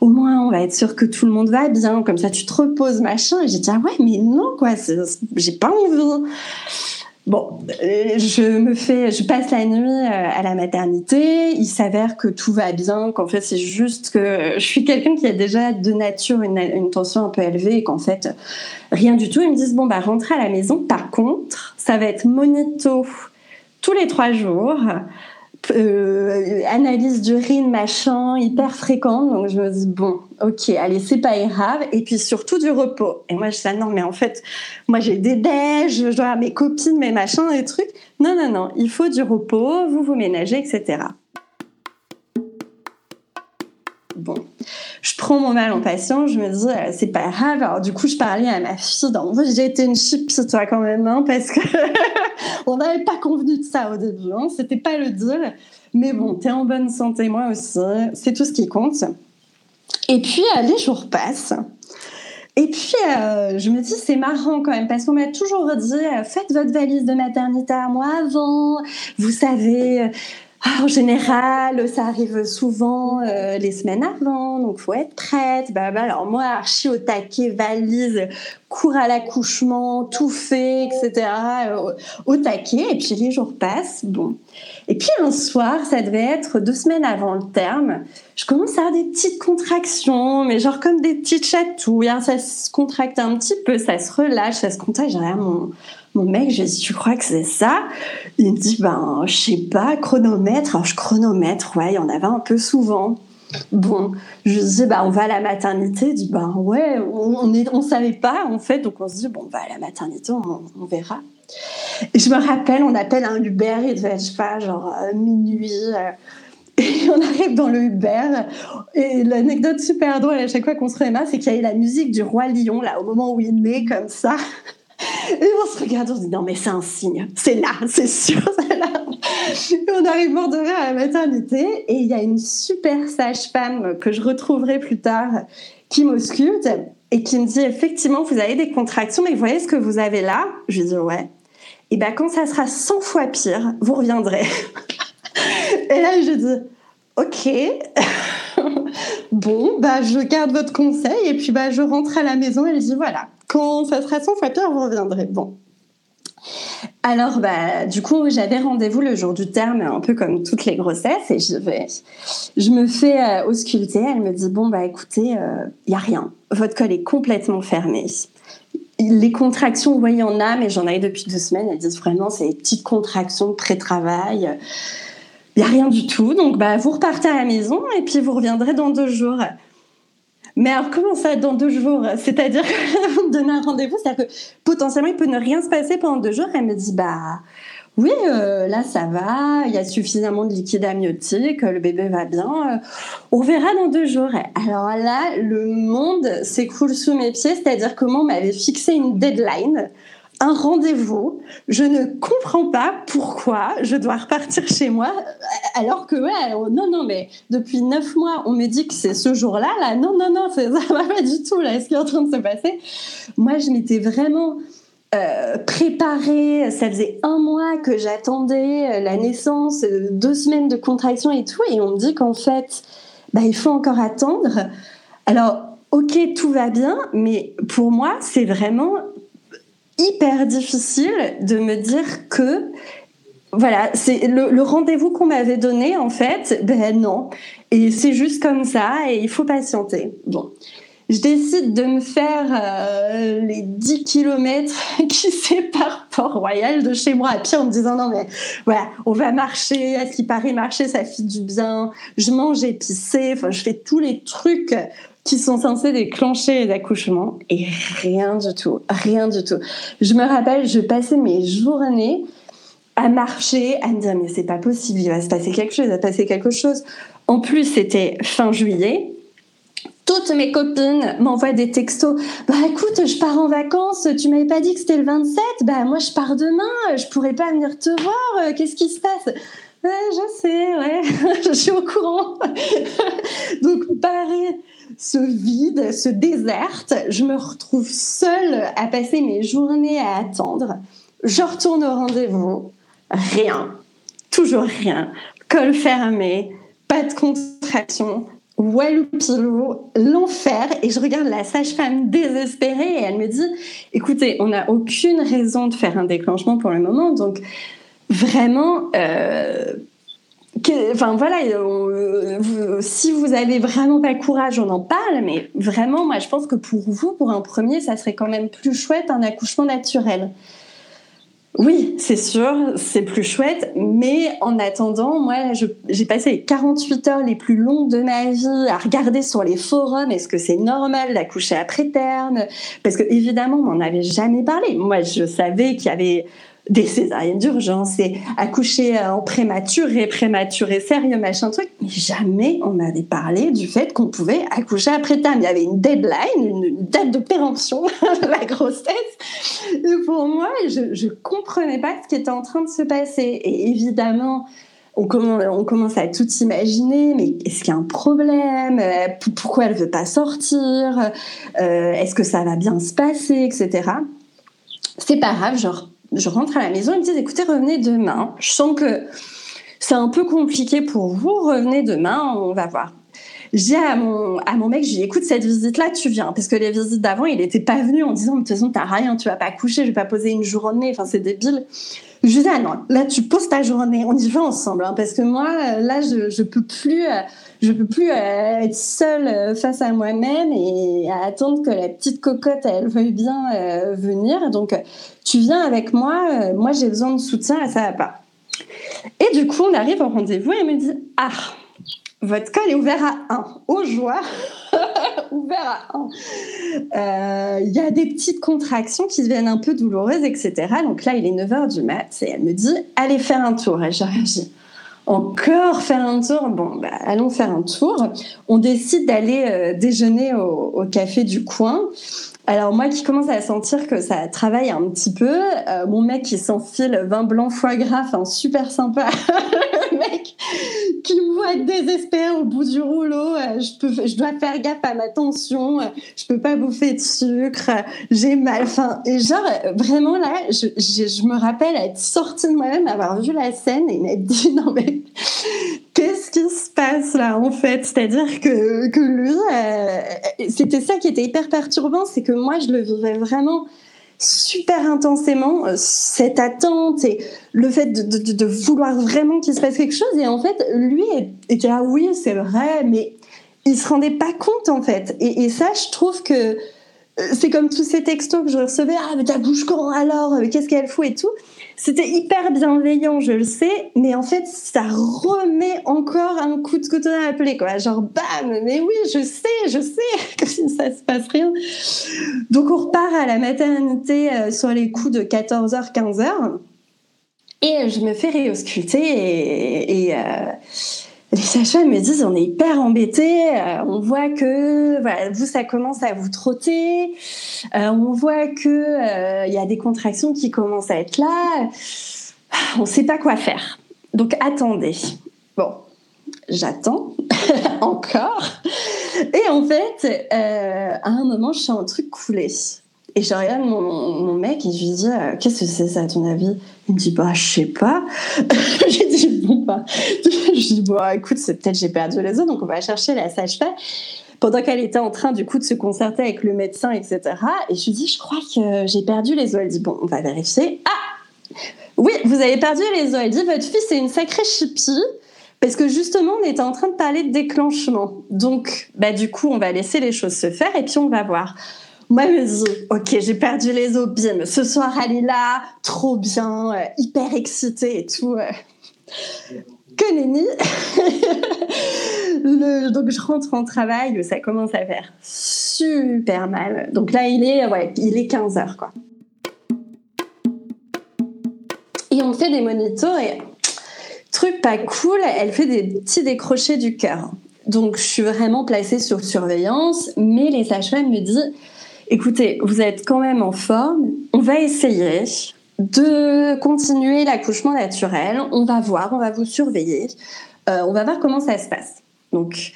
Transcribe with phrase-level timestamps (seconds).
[0.00, 2.44] au moins on va être sûr que tout le monde va bien, comme ça tu
[2.44, 3.40] te reposes, machin.
[3.42, 4.70] Et j'ai dit ah ouais mais non quoi,
[5.36, 6.24] j'ai pas envie.
[7.28, 11.50] Bon, euh, je me fais, je passe la nuit euh, à la maternité.
[11.50, 15.26] Il s'avère que tout va bien, qu'en fait c'est juste que je suis quelqu'un qui
[15.26, 18.34] a déjà de nature une, tension un peu élevée et qu'en fait
[18.92, 19.42] rien du tout.
[19.42, 20.78] Ils me disent bon bah rentrez à la maison.
[20.78, 23.04] Par contre, ça va être monito
[23.82, 24.78] tous les trois jours
[25.70, 29.30] euh, analyse d'urine, machin, hyper fréquente.
[29.32, 31.82] Donc je me dis, bon, ok, allez, c'est pas grave.
[31.92, 33.24] Et puis surtout du repos.
[33.28, 34.42] Et moi je dis, ah non, mais en fait,
[34.88, 37.90] moi j'ai des déj, je dois mes copines, mes machins, des trucs.
[38.20, 41.04] Non, non, non, il faut du repos, vous vous ménagez, etc.
[44.16, 44.34] Bon,
[45.02, 47.62] je prends mon mal en patience, je me dis, euh, c'est pas grave.
[47.62, 49.10] Alors, du coup, je parlais à ma fille.
[49.12, 51.60] Donc, j'ai été une chip toi, quand même, hein, parce que
[52.66, 54.32] on n'avait pas convenu de ça au début.
[54.32, 55.54] Hein, C'était pas le deal.
[55.94, 57.78] Mais bon, t'es en bonne santé, moi aussi.
[58.14, 59.04] C'est tout ce qui compte.
[60.08, 61.54] Et puis, euh, les jours passent.
[62.56, 65.94] Et puis, euh, je me dis, c'est marrant quand même, parce qu'on m'a toujours dit,
[66.24, 68.78] faites votre valise de maternité à moi avant.
[69.16, 70.10] Vous savez,
[70.64, 75.72] ah, en général, ça arrive souvent les semaines avant, donc faut être prête.
[75.72, 78.28] Bah, bah, alors moi, archi au taquet, valise,
[78.68, 81.26] cours à l'accouchement, tout fait, etc.
[82.26, 82.86] au taquet.
[82.90, 84.04] Et puis les jours passent.
[84.04, 84.36] Bon.
[84.88, 88.04] Et puis un soir, ça devait être deux semaines avant le terme,
[88.36, 92.08] je commence à avoir des petites contractions, mais genre comme des petites chatouilles.
[92.08, 92.20] Hein.
[92.22, 95.10] Ça se contracte un petit peu, ça se relâche, ça se contracte.
[95.10, 95.70] J'ai mon,
[96.18, 97.84] mon mec, je dis, tu crois que c'est ça?
[98.38, 100.76] Il me dit, ben, je sais pas, chronomètre.
[100.76, 103.16] Alors je chronomètre, ouais, il y en avait un peu souvent.
[103.72, 104.12] Bon,
[104.44, 106.08] je dis, bah, on va à la maternité.
[106.08, 109.28] Il dit, ben ouais, on ne on savait pas en fait, donc on se dit,
[109.28, 111.20] bon, on va à la maternité, on verra.
[112.14, 115.16] Et je me rappelle, on appelle un Uber, il devait je sais pas, genre euh,
[115.16, 115.72] minuit.
[115.94, 116.10] Euh,
[116.76, 118.44] et on arrive dans le Uber.
[118.94, 121.74] Et l'anecdote super drôle à chaque fois qu'on se réveille, c'est qu'il y a la
[121.74, 124.36] musique du Roi Lion, là, au moment où il naît, comme ça.
[125.30, 127.28] Et on se regarde, on se dit, non, mais c'est un signe.
[127.34, 128.86] C'est là, c'est sûr, c'est là.
[130.00, 131.84] On arrive mort de à la maternité.
[131.88, 135.30] Et il y a une super sage-femme que je retrouverai plus tard
[135.88, 136.68] qui m'ausculte
[137.10, 139.98] et qui me dit, effectivement, vous avez des contractions, mais vous voyez ce que vous
[139.98, 140.46] avez là?
[140.68, 141.28] Je lui dis, ouais
[141.90, 144.42] et bien quand ça sera 100 fois pire, vous reviendrez.
[145.90, 146.62] et là, je dis,
[147.16, 148.64] ok,
[149.32, 152.74] bon, bah, je garde votre conseil et puis bah, je rentre à la maison et
[152.74, 155.26] je dis, voilà, quand ça sera 100 fois pire, vous reviendrez.
[155.26, 155.56] Bon.
[157.02, 160.76] Alors, bah, du coup, j'avais rendez-vous le jour du terme, un peu comme toutes les
[160.76, 161.86] grossesses, et je, vais,
[162.56, 164.04] je me fais euh, ausculter.
[164.06, 166.32] Elle me dit Bon, bah écoutez, il euh, n'y a rien.
[166.52, 168.06] Votre col est complètement fermé
[169.00, 171.68] les contractions, vous voyez, il y en a, mais j'en ai depuis deux semaines.
[171.70, 174.58] Elles disent vraiment, c'est des petites contractions de pré-travail.
[175.56, 176.34] Il n'y a rien du tout.
[176.34, 179.38] Donc, bah, vous repartez à la maison et puis vous reviendrez dans deux jours.
[180.58, 182.04] Mais alors, comment ça, dans deux jours?
[182.16, 182.64] C'est-à-dire
[183.14, 184.32] vous me un rendez-vous, c'est-à-dire que
[184.64, 186.48] potentiellement, il peut ne rien se passer pendant deux jours.
[186.52, 187.42] Elle me dit, bah,
[187.96, 192.24] oui, euh, là ça va, il y a suffisamment de liquide amniotique, le bébé va
[192.24, 192.76] bien, euh,
[193.32, 194.30] on verra dans deux jours.
[194.54, 199.90] Alors là, le monde s'écroule sous mes pieds, c'est-à-dire moi on m'avait fixé une deadline,
[200.40, 205.12] un rendez-vous, je ne comprends pas pourquoi je dois repartir chez moi,
[205.74, 209.34] alors que ouais, non, non, mais depuis neuf mois, on me dit que c'est ce
[209.34, 212.04] jour-là, là, non, non, non, ça va pas du tout, là, ce qui est en
[212.04, 212.78] train de se passer.
[213.36, 214.58] Moi, je m'étais vraiment
[215.14, 220.76] euh, préparé, ça faisait un mois que j'attendais euh, la naissance, euh, deux semaines de
[220.76, 222.82] contraction et tout, et on me dit qu'en fait,
[223.32, 224.68] bah, il faut encore attendre.
[225.26, 228.92] Alors, ok, tout va bien, mais pour moi, c'est vraiment
[229.98, 232.72] hyper difficile de me dire que
[233.52, 237.30] voilà, c'est le, rendez-vous qu'on m'avait donné en fait, ben non.
[237.70, 240.12] Et c'est juste comme ça et il faut patienter.
[240.26, 240.52] Bon
[241.08, 244.74] je décide de me faire euh, les 10 kilomètres
[245.08, 248.26] qui séparent Port-Royal de chez moi à pied en me disant non mais
[248.66, 252.62] voilà, on va marcher, à ce qui paraît marcher ça fait du bien, je mange
[252.62, 254.74] épicé, enfin je fais tous les trucs
[255.28, 257.66] qui sont censés déclencher les accouchements et
[258.00, 259.58] rien du tout, rien du tout.
[260.00, 262.24] Je me rappelle, je passais mes journées
[262.96, 265.84] à marcher, à me dire mais c'est pas possible, il va se passer quelque chose,
[265.84, 266.82] il va se passer quelque chose.
[267.26, 269.12] En plus, c'était fin juillet,
[270.06, 272.18] toutes mes copines m'envoient des textos.
[272.48, 275.84] Bah écoute, je pars en vacances, tu m'avais pas dit que c'était le 27, bah
[275.84, 278.14] moi je pars demain, je pourrais pas venir te voir,
[278.46, 279.34] euh, qu'est-ce qui se passe?
[279.84, 281.02] Je sais, ouais,
[281.46, 282.38] je suis au courant.
[283.62, 284.56] Donc, pareil,
[284.96, 290.76] ce vide, ce déserte, je me retrouve seule à passer mes journées à attendre.
[291.24, 292.72] Je retourne au rendez-vous,
[293.10, 293.74] rien,
[294.30, 295.12] toujours rien,
[295.48, 298.26] col fermé, pas de contraction,
[298.58, 300.66] Walloupilou, l'enfer.
[300.82, 303.46] Et je regarde la sage-femme désespérée et elle me dit,
[303.92, 307.12] écoutez, on n'a aucune raison de faire un déclenchement pour le moment.
[307.12, 307.40] Donc,
[308.10, 309.74] vraiment, euh,
[310.92, 315.22] enfin voilà, euh, si vous avez vraiment pas le courage, on en parle.
[315.24, 318.48] Mais vraiment, moi, je pense que pour vous, pour un premier, ça serait quand même
[318.48, 320.30] plus chouette un accouchement naturel.
[321.58, 325.54] Oui, c'est sûr, c'est plus chouette, mais en attendant, moi,
[325.88, 329.56] j'ai passé les 48 heures les plus longues de ma vie à regarder sur les
[329.56, 332.44] forums, est-ce que c'est normal d'accoucher après terme
[332.84, 334.76] Parce que évidemment, on m'en avait jamais parlé.
[334.76, 336.26] Moi, je savais qu'il y avait
[336.68, 341.70] des césariennes d'urgence et accoucher euh, en prématuré, prématuré sérieux, machin truc.
[341.80, 345.38] Mais jamais on m'avait parlé du fait qu'on pouvait accoucher après terme.
[345.38, 347.84] Il y avait une deadline, une date de péremption
[348.22, 348.92] la grossesse.
[349.72, 353.22] Et pour moi, je, je comprenais pas ce qui était en train de se passer.
[353.22, 354.46] Et évidemment,
[354.96, 358.82] on commence, à tout imaginer, mais est-ce qu'il y a un problème?
[359.36, 361.12] Pourquoi elle veut pas sortir?
[361.56, 363.90] Est-ce que ça va bien se passer, etc.
[364.98, 368.34] C'est pas grave, genre, je rentre à la maison, ils me disent, écoutez, revenez demain.
[368.38, 369.06] Je sens que
[369.78, 372.94] c'est un peu compliqué pour vous, revenez demain, on va voir.
[373.52, 376.32] J'ai à mon, à mon mec, j'ai écoute, cette visite-là, tu viens.
[376.32, 378.84] Parce que les visites d'avant, il n'était pas venu en disant, de toute façon, t'as
[378.84, 381.64] rien, tu vas pas coucher, je vais pas poser une journée, enfin, c'est débile.
[382.24, 385.22] Je ah non, là, tu poses ta journée, on y va ensemble, hein, parce que
[385.22, 387.20] moi, là, je, je peux plus, euh,
[387.62, 392.20] je peux plus euh, être seule euh, face à moi-même et attendre que la petite
[392.20, 394.50] cocotte, elle veuille bien venir.
[394.50, 394.74] Donc,
[395.24, 398.14] tu viens avec moi, moi, j'ai besoin de soutien et ça va pas.
[399.20, 401.30] Et du coup, on arrive au rendez-vous et elle me dit, ah,
[402.20, 403.44] votre col est ouvert à 1.
[403.68, 404.20] Au joie,
[405.30, 406.08] ouvert à 1.
[406.96, 410.66] Euh, il y a des petites contractions qui deviennent un peu douloureuses, etc.
[410.84, 413.82] Donc là, il est 9h du mat et elle me dit Allez faire un tour.
[413.82, 414.50] Et j'ai réagi
[415.06, 416.50] encore faire un tour?
[416.50, 418.08] Bon, bah, allons faire un tour.
[418.46, 421.80] On décide d'aller euh, déjeuner au, au, café du coin.
[422.48, 426.22] Alors moi qui commence à sentir que ça travaille un petit peu, euh, mon mec
[426.22, 429.10] qui s'enfile vin blanc foie gras, enfin super sympa,
[429.96, 430.36] mec
[431.04, 434.78] qui me voit désespéré au bout du rouleau, euh, je peux, je dois faire gaffe
[434.82, 435.84] à ma tension, euh,
[436.16, 437.70] je peux pas bouffer de sucre,
[438.10, 443.20] j'ai mal, enfin et genre vraiment là, je, me rappelle être sortie de moi-même, avoir
[443.20, 445.02] vu la scène et m'être dit non mais
[445.94, 447.84] qu'est-ce qui se passe là en fait?
[447.84, 450.00] C'est-à-dire que, que lui, euh,
[450.48, 453.66] c'était ça qui était hyper perturbant, c'est que moi je le vivais vraiment
[454.18, 459.94] super intensément, euh, cette attente et le fait de, vouloir vraiment qu'il se passe quelque
[459.94, 460.18] chose.
[460.18, 461.04] Et en fait, lui
[461.48, 463.14] était là, oui, c'est vrai, mais
[463.64, 465.16] il se rendait pas compte en fait.
[465.20, 466.56] Et, et ça, je trouve que euh,
[467.32, 470.68] c'est comme tous ces textos que je recevais, ah mais ta bouche quand alors, qu'est-ce
[470.68, 471.30] qu'elle fout et tout?
[471.80, 476.86] C'était hyper bienveillant, je le sais, mais en fait, ça remet encore un coup de
[476.88, 477.78] couteau à la quoi.
[477.78, 481.52] Genre, bam, mais oui, je sais, je sais que ça se passe rien.
[482.50, 486.58] Donc, on repart à la maternité euh, sur les coups de 14h, 15h.
[487.62, 490.52] Et je me fais réausculter et, et euh,
[491.32, 496.02] les sages-femmes me disent on est hyper embêtés, euh, on voit que vous ça commence
[496.02, 497.14] à vous trotter,
[497.74, 501.68] euh, on voit que euh, il y a des contractions qui commencent à être là,
[502.78, 503.78] on ne sait pas quoi faire.
[504.14, 504.96] Donc attendez.
[505.56, 505.74] Bon,
[506.48, 507.12] j'attends
[507.82, 508.42] encore.
[509.20, 512.48] Et en fait, à un moment, je sens un truc couler.
[513.18, 515.08] Et je regarde mon, mon, mec et je lui dis
[515.40, 516.56] Qu'est-ce que c'est ça à ton avis?
[516.88, 518.04] Il me dit Bah, je sais pas.
[518.88, 519.84] J'ai dit Bon, bah.
[520.24, 523.28] je dis Bon, écoute, c'est peut-être j'ai perdu les os, donc on va chercher la
[523.28, 523.74] sage-femme.
[524.38, 527.20] Pendant qu'elle était en train du coup de se concerter avec le médecin, etc.
[527.68, 529.62] Et je lui dis Je crois que j'ai perdu les os.
[529.62, 530.80] Elle dit Bon, on va vérifier.
[530.84, 531.56] Ah
[531.96, 533.20] Oui, vous avez perdu les os.
[533.20, 535.02] Elle dit Votre fils est une sacrée chipie.
[535.58, 538.12] Parce que justement, on était en train de parler de déclenchement.
[538.30, 541.24] Donc, bah, du coup, on va laisser les choses se faire et puis on va
[541.24, 541.56] voir.
[542.10, 544.46] Moi, je me dis, ok, j'ai perdu les bim.
[544.46, 545.26] Ce soir, elle est
[545.82, 548.34] trop bien, euh, hyper excitée et tout.
[548.34, 548.50] Euh.
[549.96, 550.46] Que nenni
[552.92, 556.90] Donc, je rentre en travail, ça commence à faire super mal.
[556.92, 558.92] Donc là, il est, ouais, il est 15 heures, quoi.
[562.10, 563.38] Et on fait des monitors et
[564.32, 567.32] truc pas cool, elle fait des petits décrochés du cœur.
[567.66, 571.52] Donc, je suis vraiment placée sur surveillance, mais les sages-femmes me disent
[572.10, 575.24] écoutez, vous êtes quand même en forme, on va essayer
[575.78, 580.08] de continuer l'accouchement naturel, on va voir, on va vous surveiller,
[580.68, 582.02] euh, on va voir comment ça se passe.
[582.32, 582.72] Donc,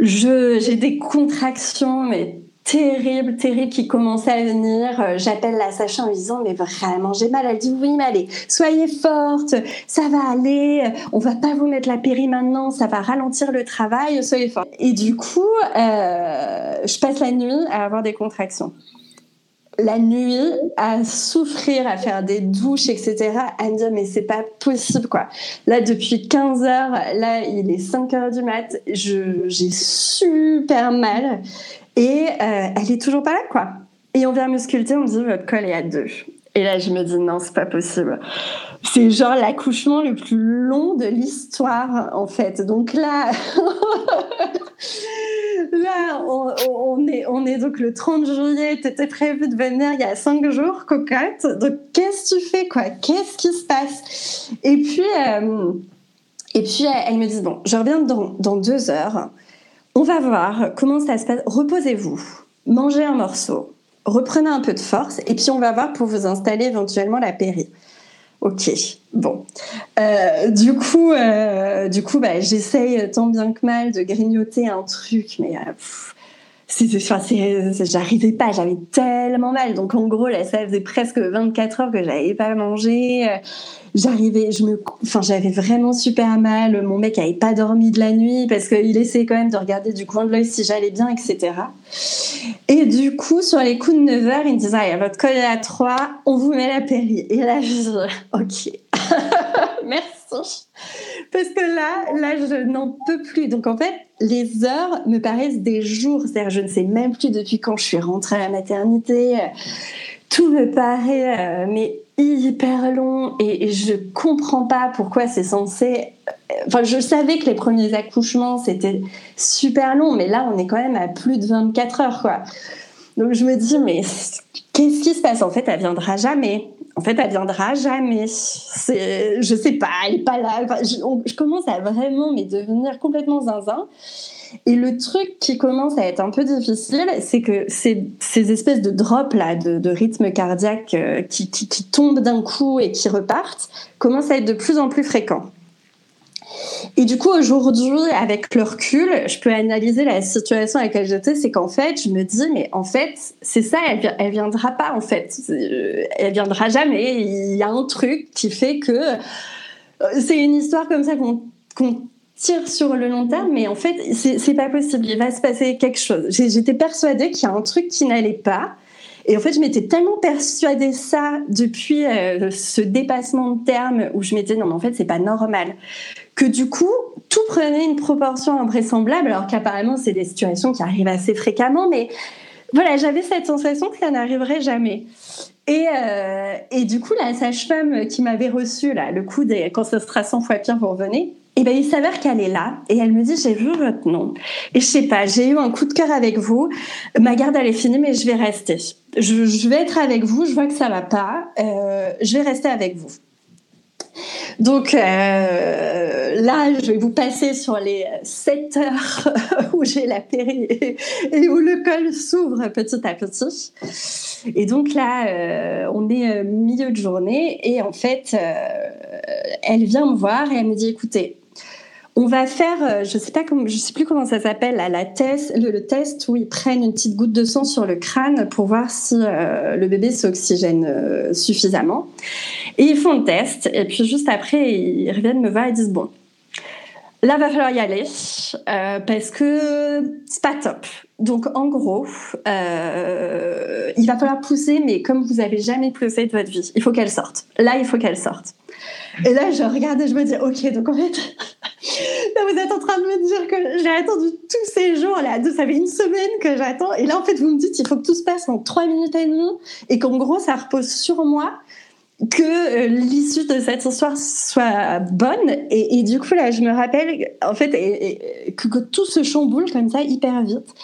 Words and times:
j'ai 0.00 0.76
des 0.76 0.98
contractions, 0.98 2.02
mais 2.02 2.41
terrible, 2.64 3.36
terrible 3.36 3.70
qui 3.70 3.86
commençait 3.86 4.30
à 4.30 4.44
venir. 4.44 5.00
Euh, 5.00 5.18
j'appelle 5.18 5.56
la 5.56 5.70
Sacha 5.70 6.04
en 6.04 6.08
lui 6.08 6.14
disant 6.14 6.42
mais 6.42 6.54
vraiment 6.54 7.12
j'ai 7.12 7.28
mal. 7.28 7.46
Elle 7.46 7.58
dit 7.58 7.74
oui 7.80 7.96
mais 7.96 8.04
allez, 8.04 8.28
soyez 8.48 8.88
forte, 8.88 9.54
ça 9.86 10.08
va 10.08 10.30
aller. 10.32 10.84
On 11.12 11.18
va 11.18 11.34
pas 11.34 11.54
vous 11.54 11.66
mettre 11.66 11.88
la 11.88 11.98
péri 11.98 12.28
maintenant, 12.28 12.70
ça 12.70 12.86
va 12.86 13.00
ralentir 13.00 13.52
le 13.52 13.64
travail. 13.64 14.22
Soyez 14.22 14.48
forte. 14.48 14.68
Et 14.78 14.92
du 14.92 15.16
coup, 15.16 15.40
euh, 15.76 16.76
je 16.84 16.98
passe 16.98 17.20
la 17.20 17.32
nuit 17.32 17.66
à 17.70 17.84
avoir 17.84 18.02
des 18.02 18.12
contractions. 18.12 18.72
La 19.78 19.98
nuit, 19.98 20.50
à 20.76 21.02
souffrir, 21.02 21.86
à 21.86 21.96
faire 21.96 22.22
des 22.22 22.40
douches, 22.40 22.88
etc., 22.88 23.32
à 23.58 23.70
me 23.70 23.76
dire, 23.76 23.90
mais 23.90 24.04
c'est 24.04 24.22
pas 24.22 24.44
possible, 24.60 25.08
quoi. 25.08 25.28
Là, 25.66 25.80
depuis 25.80 26.28
15 26.28 26.62
heures, 26.62 26.90
là, 27.14 27.40
il 27.40 27.70
est 27.70 27.78
5 27.78 28.12
heures 28.12 28.30
du 28.30 28.42
mat, 28.42 28.76
j'ai 28.86 29.70
super 29.70 30.92
mal. 30.92 31.40
Et 31.96 32.26
euh, 32.40 32.68
elle 32.76 32.92
est 32.92 33.00
toujours 33.00 33.22
pas 33.22 33.32
là, 33.32 33.42
quoi. 33.50 33.68
Et 34.14 34.26
on 34.26 34.32
vient 34.32 34.48
me 34.48 34.58
sculpter, 34.58 34.94
on 34.94 35.00
me 35.00 35.06
dit 35.06 35.24
votre 35.24 35.46
col 35.46 35.64
est 35.64 35.72
à 35.72 35.82
deux. 35.82 36.06
Et 36.54 36.64
là, 36.64 36.78
je 36.78 36.90
me 36.90 37.02
dis 37.02 37.18
non, 37.18 37.38
c'est 37.38 37.54
pas 37.54 37.66
possible. 37.66 38.20
C'est 38.82 39.10
genre 39.10 39.34
l'accouchement 39.34 40.02
le 40.02 40.14
plus 40.14 40.36
long 40.36 40.94
de 40.94 41.06
l'histoire, 41.06 42.10
en 42.12 42.26
fait. 42.26 42.66
Donc 42.66 42.94
là, 42.94 43.30
là, 45.72 46.22
on, 46.26 47.06
est, 47.06 47.26
on 47.26 47.46
est 47.46 47.58
donc 47.58 47.78
le 47.78 47.94
30 47.94 48.26
juillet. 48.26 48.80
T'étais 48.80 49.06
prévu 49.06 49.48
de 49.48 49.56
venir 49.56 49.92
il 49.92 50.00
y 50.00 50.04
a 50.04 50.16
cinq 50.16 50.48
jours, 50.50 50.84
cocotte. 50.86 51.46
Donc 51.60 51.74
qu'est-ce 51.92 52.34
que 52.34 52.40
tu 52.40 52.46
fais, 52.46 52.68
quoi? 52.68 52.90
Qu'est-ce 52.90 53.36
qui 53.36 53.52
se 53.52 53.64
passe? 53.64 54.50
Et 54.62 54.76
puis, 54.76 55.02
euh, 55.28 55.72
et 56.54 56.62
puis, 56.62 56.86
elle 57.06 57.18
me 57.18 57.26
dit 57.26 57.40
bon, 57.40 57.60
je 57.64 57.76
reviens 57.76 58.00
dans, 58.00 58.34
dans 58.38 58.56
deux 58.56 58.90
heures. 58.90 59.30
On 59.94 60.02
va 60.02 60.20
voir 60.20 60.70
comment 60.76 61.00
ça 61.00 61.18
se 61.18 61.26
passe. 61.26 61.40
Reposez-vous, 61.46 62.20
mangez 62.66 63.04
un 63.04 63.14
morceau, 63.14 63.74
reprenez 64.04 64.50
un 64.50 64.60
peu 64.60 64.74
de 64.74 64.80
force 64.80 65.20
et 65.26 65.34
puis 65.34 65.50
on 65.50 65.58
va 65.58 65.72
voir 65.72 65.92
pour 65.92 66.06
vous 66.06 66.26
installer 66.26 66.66
éventuellement 66.66 67.18
la 67.18 67.32
péri. 67.32 67.68
Ok, 68.42 68.72
bon. 69.12 69.46
Euh, 70.00 70.50
du 70.50 70.74
coup, 70.74 71.12
euh, 71.12 71.88
du 71.88 72.02
coup, 72.02 72.18
bah, 72.18 72.40
j'essaye 72.40 73.08
tant 73.12 73.28
bien 73.28 73.52
que 73.52 73.64
mal 73.64 73.92
de 73.92 74.02
grignoter 74.02 74.66
un 74.66 74.82
truc, 74.82 75.36
mais 75.38 75.56
euh, 75.56 75.72
j'arrivais 77.84 78.32
pas, 78.32 78.52
j'avais 78.52 78.76
tellement 78.90 79.52
mal. 79.52 79.74
Donc 79.74 79.94
en 79.94 80.06
gros, 80.06 80.28
là, 80.28 80.44
ça 80.44 80.64
faisait 80.66 80.80
presque 80.80 81.18
24 81.18 81.80
heures 81.80 81.90
que 81.90 82.02
j'avais 82.02 82.34
pas 82.34 82.54
mangé. 82.54 83.28
J'arrivais, 83.94 84.52
je 84.52 84.64
me, 84.64 84.82
enfin, 85.02 85.20
j'avais 85.20 85.50
vraiment 85.50 85.92
super 85.92 86.38
mal. 86.38 86.80
Mon 86.82 86.98
mec 86.98 87.18
avait 87.18 87.34
pas 87.34 87.52
dormi 87.52 87.90
de 87.90 87.98
la 87.98 88.12
nuit 88.12 88.46
parce 88.46 88.68
qu'il 88.68 88.96
essayait 88.96 89.26
quand 89.26 89.34
même 89.34 89.50
de 89.50 89.56
regarder 89.56 89.92
du 89.92 90.06
coin 90.06 90.24
de 90.24 90.30
l'œil 90.30 90.46
si 90.46 90.64
j'allais 90.64 90.90
bien, 90.90 91.08
etc. 91.08 91.52
Et 92.68 92.86
du 92.86 93.16
coup, 93.16 93.42
sur 93.42 93.58
les 93.58 93.78
coups 93.78 93.96
de 93.96 94.02
9 94.02 94.26
heures, 94.28 94.46
il 94.46 94.54
me 94.54 94.58
disait, 94.58 94.78
ah, 94.80 94.96
votre 94.96 95.18
col 95.18 95.32
est 95.32 95.44
à 95.44 95.58
3, 95.58 95.96
on 96.24 96.38
vous 96.38 96.52
met 96.52 96.68
la 96.68 96.80
péri. 96.80 97.26
Et 97.28 97.36
là, 97.36 97.60
je 97.60 97.66
dis, 97.66 97.88
ok. 98.32 98.80
Merci. 99.84 100.66
Parce 101.32 101.48
que 101.48 101.60
là, 101.60 102.20
là, 102.20 102.36
je 102.36 102.62
n'en 102.64 102.96
peux 103.06 103.22
plus. 103.22 103.48
Donc 103.48 103.66
en 103.66 103.76
fait, 103.76 103.92
les 104.20 104.64
heures 104.64 105.00
me 105.06 105.18
paraissent 105.18 105.60
des 105.60 105.82
jours. 105.82 106.22
C'est-à-dire, 106.22 106.50
je 106.50 106.60
ne 106.60 106.68
sais 106.68 106.82
même 106.82 107.16
plus 107.16 107.30
depuis 107.30 107.58
quand 107.58 107.76
je 107.76 107.84
suis 107.84 108.00
rentrée 108.00 108.36
à 108.36 108.40
la 108.40 108.48
maternité. 108.50 109.38
Tout 110.28 110.50
me 110.50 110.70
paraît, 110.70 111.64
euh, 111.64 111.66
mais 111.68 112.02
hyper 112.18 112.92
long 112.92 113.34
et, 113.38 113.72
je 113.72 113.94
comprends 114.14 114.66
pas 114.66 114.92
pourquoi 114.94 115.26
c'est 115.26 115.42
censé. 115.42 116.12
Enfin, 116.66 116.82
je 116.82 117.00
savais 117.00 117.38
que 117.38 117.46
les 117.46 117.54
premiers 117.54 117.94
accouchements 117.94 118.58
c'était 118.58 119.00
super 119.36 119.94
long, 119.96 120.12
mais 120.12 120.28
là 120.28 120.48
on 120.52 120.58
est 120.58 120.66
quand 120.66 120.76
même 120.76 120.96
à 120.96 121.08
plus 121.08 121.38
de 121.38 121.46
24 121.46 122.00
heures, 122.00 122.22
quoi. 122.22 122.42
Donc 123.16 123.34
je 123.34 123.44
me 123.44 123.56
dis, 123.56 123.78
mais 123.78 124.02
qu'est-ce 124.72 125.02
qui 125.02 125.14
se 125.14 125.20
passe? 125.20 125.42
En 125.42 125.50
fait, 125.50 125.64
elle 125.66 125.80
viendra 125.80 126.16
jamais. 126.16 126.68
En 126.96 127.00
fait, 127.00 127.16
elle 127.18 127.30
viendra 127.30 127.74
jamais. 127.74 128.26
C'est, 128.26 129.40
je 129.42 129.54
sais 129.54 129.72
pas, 129.72 129.88
elle 130.06 130.16
est 130.16 130.24
pas 130.24 130.38
là. 130.38 130.66
je, 130.82 131.34
commence 131.34 131.66
à 131.68 131.80
vraiment 131.80 132.32
mais 132.32 132.44
devenir 132.44 132.98
complètement 132.98 133.40
zinzin. 133.40 133.86
Et 134.66 134.74
le 134.74 134.98
truc 134.98 135.38
qui 135.40 135.56
commence 135.56 135.96
à 135.96 136.04
être 136.04 136.20
un 136.20 136.30
peu 136.30 136.44
difficile, 136.44 137.06
c'est 137.20 137.40
que 137.40 137.64
ces, 137.68 138.10
ces, 138.20 138.52
espèces 138.52 138.82
de 138.82 138.90
drops 138.90 139.34
là, 139.34 139.56
de, 139.56 139.90
rythme 139.90 140.30
cardiaque 140.30 140.92
euh, 140.92 141.22
qui, 141.22 141.50
qui 141.50 141.84
tombent 141.84 142.20
d'un 142.20 142.42
coup 142.42 142.78
et 142.78 142.92
qui 142.92 143.08
repartent, 143.08 143.70
commencent 143.98 144.30
à 144.30 144.36
être 144.36 144.44
de 144.44 144.52
plus 144.52 144.78
en 144.78 144.90
plus 144.90 145.04
fréquents. 145.04 145.44
Et 146.96 147.04
du 147.04 147.18
coup, 147.18 147.30
aujourd'hui, 147.30 148.10
avec 148.12 148.54
le 148.54 148.62
recul, 148.62 149.08
je 149.26 149.38
peux 149.38 149.52
analyser 149.52 150.04
la 150.04 150.20
situation 150.20 150.80
à 150.80 150.84
laquelle 150.84 151.06
j'étais. 151.06 151.34
C'est 151.34 151.50
qu'en 151.50 151.68
fait, 151.68 152.00
je 152.02 152.08
me 152.10 152.22
dis, 152.22 152.46
mais 152.52 152.68
en 152.72 152.84
fait, 152.84 153.14
c'est 153.40 153.62
ça, 153.62 153.78
elle, 153.88 154.14
elle 154.18 154.30
viendra 154.30 154.72
pas, 154.72 154.92
en 154.94 155.00
fait. 155.00 155.40
Euh, 155.50 156.04
elle 156.16 156.32
viendra 156.32 156.68
jamais. 156.68 157.22
Il 157.22 157.56
y 157.56 157.62
a 157.62 157.68
un 157.68 157.84
truc 157.84 158.30
qui 158.34 158.50
fait 158.50 158.78
que 158.78 158.92
euh, 158.92 159.16
c'est 160.20 160.38
une 160.38 160.54
histoire 160.54 160.88
comme 160.88 161.04
ça 161.04 161.12
qu'on 161.16 162.02
tire 162.36 162.66
sur 162.66 162.96
le 162.96 163.08
long 163.08 163.28
terme, 163.28 163.50
mais 163.52 163.68
en 163.68 163.74
fait, 163.74 163.94
c'est 164.14 164.54
pas 164.54 164.68
possible. 164.68 165.06
Il 165.06 165.18
va 165.18 165.30
se 165.30 165.40
passer 165.40 165.76
quelque 165.76 165.98
chose. 165.98 166.26
J'étais 166.28 166.74
persuadée 166.74 167.30
qu'il 167.30 167.48
y 167.48 167.52
a 167.52 167.54
un 167.54 167.62
truc 167.62 167.88
qui 167.88 168.04
n'allait 168.04 168.32
pas. 168.32 168.74
Et 169.26 169.36
en 169.36 169.40
fait, 169.40 169.52
je 169.52 169.60
m'étais 169.60 169.86
tellement 169.86 170.18
persuadée 170.18 170.92
ça 170.92 171.38
depuis 171.48 172.04
euh, 172.04 172.50
ce 172.50 172.80
dépassement 172.80 173.52
de 173.52 173.64
terme 173.64 174.10
où 174.14 174.22
je 174.22 174.34
m'étais 174.34 174.56
non, 174.56 174.66
mais 174.66 174.72
en 174.72 174.80
fait, 174.80 174.94
c'est 174.94 175.04
pas 175.04 175.20
normal. 175.20 175.76
Que 176.34 176.46
du 176.46 176.68
coup, 176.68 176.90
tout 177.28 177.40
prenait 177.48 177.84
une 177.84 177.96
proportion 177.96 178.60
invraisemblable, 178.60 179.28
alors 179.28 179.46
qu'apparemment, 179.46 179.96
c'est 179.96 180.12
des 180.12 180.24
situations 180.24 180.72
qui 180.72 180.82
arrivent 180.82 181.08
assez 181.08 181.34
fréquemment, 181.34 181.88
mais 181.88 182.08
voilà, 182.72 182.96
j'avais 182.96 183.22
cette 183.22 183.46
sensation 183.46 183.90
que 183.90 183.98
ça 183.98 184.10
n'arriverait 184.10 184.60
jamais. 184.60 185.04
Et, 185.66 185.86
euh, 185.94 186.54
et, 186.70 186.84
du 186.84 187.00
coup, 187.00 187.14
la 187.20 187.34
sage-femme 187.34 188.06
qui 188.08 188.22
m'avait 188.22 188.48
reçu 188.48 188.94
là, 188.94 189.12
le 189.12 189.22
coup 189.22 189.44
des 189.44 189.70
quand 189.70 189.84
ce 189.84 189.98
sera 189.98 190.24
100 190.24 190.40
fois 190.40 190.56
pire, 190.56 190.76
vous 190.78 190.88
revenez. 190.88 191.34
Et 191.54 191.60
eh 191.60 191.64
ben 191.64 191.76
il 191.76 191.84
s'avère 191.84 192.18
qu'elle 192.18 192.40
est 192.40 192.48
là 192.48 192.78
et 192.88 192.96
elle 192.96 193.12
me 193.12 193.22
dit 193.22 193.36
j'ai 193.36 193.52
vu 193.52 193.70
votre 193.76 194.08
nom 194.08 194.32
et 194.72 194.80
je 194.80 194.86
sais 194.86 195.02
pas 195.02 195.26
j'ai 195.26 195.48
eu 195.48 195.58
un 195.58 195.70
coup 195.70 195.84
de 195.84 195.92
cœur 195.92 196.10
avec 196.10 196.38
vous 196.38 196.70
ma 197.20 197.34
garde 197.34 197.54
elle 197.54 197.66
est 197.66 197.74
finie 197.74 197.98
mais 197.98 198.14
je 198.14 198.26
vais 198.26 198.36
rester 198.36 198.78
je, 199.18 199.44
je 199.44 199.68
vais 199.68 199.82
être 199.82 199.98
avec 199.98 200.24
vous 200.24 200.46
je 200.46 200.54
vois 200.54 200.66
que 200.66 200.72
ça 200.72 200.88
va 200.88 201.02
pas 201.02 201.48
euh, 201.58 202.10
je 202.22 202.38
vais 202.38 202.42
rester 202.42 202.68
avec 202.68 202.96
vous 202.96 203.10
donc 204.58 204.94
euh, 204.94 206.40
là, 206.40 206.72
je 206.80 206.92
vais 206.92 206.98
vous 206.98 207.10
passer 207.10 207.54
sur 207.54 207.78
les 207.78 208.04
7 208.22 208.76
heures 208.76 209.34
où 209.72 209.84
j'ai 209.84 210.06
la 210.06 210.20
péri 210.20 210.66
et 211.32 211.48
où 211.48 211.56
le 211.56 211.82
col 211.84 212.12
s'ouvre 212.12 212.68
petit 212.68 213.00
à 213.04 213.14
petit. 213.14 213.72
Et 214.54 214.66
donc 214.66 214.94
là, 214.94 215.26
euh, 215.28 215.90
on 215.92 216.08
est 216.08 216.38
euh, 216.38 216.44
milieu 216.44 216.90
de 216.90 216.96
journée 216.96 217.60
et 217.62 217.82
en 217.82 217.92
fait, 217.92 218.36
elle 219.62 219.84
vient 219.84 220.06
me 220.06 220.16
voir 220.16 220.50
et 220.52 220.56
elle 220.56 220.66
me 220.66 220.74
dit, 220.74 220.88
écoutez, 220.88 221.36
on 222.14 222.26
va 222.26 222.46
faire, 222.46 223.04
je 223.04 223.16
sais 223.16 223.32
pas 223.32 223.42
comment, 223.42 223.66
je 223.66 223.76
sais 223.76 223.94
plus 223.94 224.04
comment 224.04 224.26
ça 224.26 224.38
s'appelle, 224.38 224.76
la 224.76 225.04
test, 225.06 225.56
le, 225.56 225.86
test 225.86 226.28
où 226.28 226.36
ils 226.36 226.46
prennent 226.46 226.82
une 226.82 226.92
petite 226.92 227.16
goutte 227.16 227.32
de 227.32 227.44
sang 227.44 227.64
sur 227.64 227.86
le 227.86 227.96
crâne 227.96 228.50
pour 228.50 228.66
voir 228.66 228.90
si 228.90 229.16
le 229.16 229.86
bébé 229.86 230.10
s'oxygène 230.10 231.32
suffisamment. 231.32 232.06
Et 232.78 232.84
ils 232.84 232.96
font 232.96 233.18
le 233.18 233.24
test 233.24 233.70
et 233.72 233.84
puis 233.84 234.04
juste 234.04 234.28
après 234.28 234.72
ils 234.72 235.10
reviennent 235.12 235.40
me 235.40 235.50
voir 235.50 235.66
et 235.66 235.72
disent 235.72 235.90
bon, 235.90 236.10
là 237.22 237.36
va 237.36 237.48
falloir 237.48 237.70
y 237.70 237.80
aller 237.80 238.04
parce 238.64 239.30
que 239.30 240.20
c'est 240.26 240.42
pas 240.42 240.54
top. 240.54 240.86
Donc 241.18 241.46
en 241.54 241.68
gros, 241.68 242.06
il 242.46 244.06
va 244.06 244.18
falloir 244.18 244.40
pousser, 244.40 244.80
mais 244.84 245.02
comme 245.02 245.24
vous 245.24 245.40
avez 245.40 245.58
jamais 245.58 245.92
poussé 245.92 246.26
de 246.26 246.32
votre 246.32 246.50
vie, 246.50 246.72
il 246.74 246.82
faut 246.82 246.92
qu'elle 246.92 247.10
sorte. 247.10 247.46
Là, 247.58 247.76
il 247.78 247.84
faut 247.84 247.98
qu'elle 247.98 248.16
sorte. 248.16 248.54
Et 249.26 249.34
là, 249.34 249.50
je 249.50 249.62
regarde 249.62 250.00
et 250.00 250.08
je 250.08 250.14
me 250.14 250.24
dis, 250.24 250.34
ok, 250.36 250.72
donc 250.72 250.88
en 250.88 250.94
fait, 250.94 251.16
là, 252.34 252.40
vous 252.50 252.58
êtes 252.58 252.72
en 252.72 252.78
train 252.78 252.98
de 252.98 253.04
me 253.04 253.26
dire 253.26 253.46
que 253.46 253.82
j'ai 253.82 253.90
attendu 253.90 254.30
tous 254.48 254.72
ces 254.72 254.96
jours, 254.96 255.16
là, 255.22 255.42
ça 255.44 255.66
fait 255.66 255.76
une 255.76 255.86
semaine 255.86 256.30
que 256.40 256.56
j'attends. 256.56 256.92
Et 256.94 257.06
là, 257.06 257.18
en 257.18 257.22
fait, 257.22 257.34
vous 257.34 257.50
me 257.50 257.58
dites, 257.58 257.78
il 257.78 257.86
faut 257.86 257.96
que 257.96 258.02
tout 258.02 258.14
se 258.14 258.24
passe 258.24 258.48
en 258.48 258.58
trois 258.58 258.86
minutes 258.86 259.14
et 259.14 259.26
demie 259.26 259.50
et 259.88 259.98
qu'en 259.98 260.16
gros, 260.16 260.38
ça 260.38 260.56
repose 260.56 260.88
sur 260.88 261.24
moi 261.24 261.52
que 262.30 262.42
euh, 262.42 262.86
l'issue 262.86 263.46
de 263.46 263.58
cette 263.60 263.84
histoire 263.84 264.16
soit 264.16 265.00
bonne. 265.00 265.66
Et, 265.70 266.02
du 266.02 266.18
coup, 266.20 266.34
là, 266.34 266.50
je 266.50 266.60
me 266.60 266.70
rappelle, 266.70 267.32
en 267.44 267.54
fait, 267.54 267.70
que, 268.56 268.78
tout 268.78 269.06
se 269.06 269.22
chamboule 269.22 269.70
comme 269.70 269.88
ça 269.88 270.02
hyper 270.02 270.42
vite. 270.42 270.74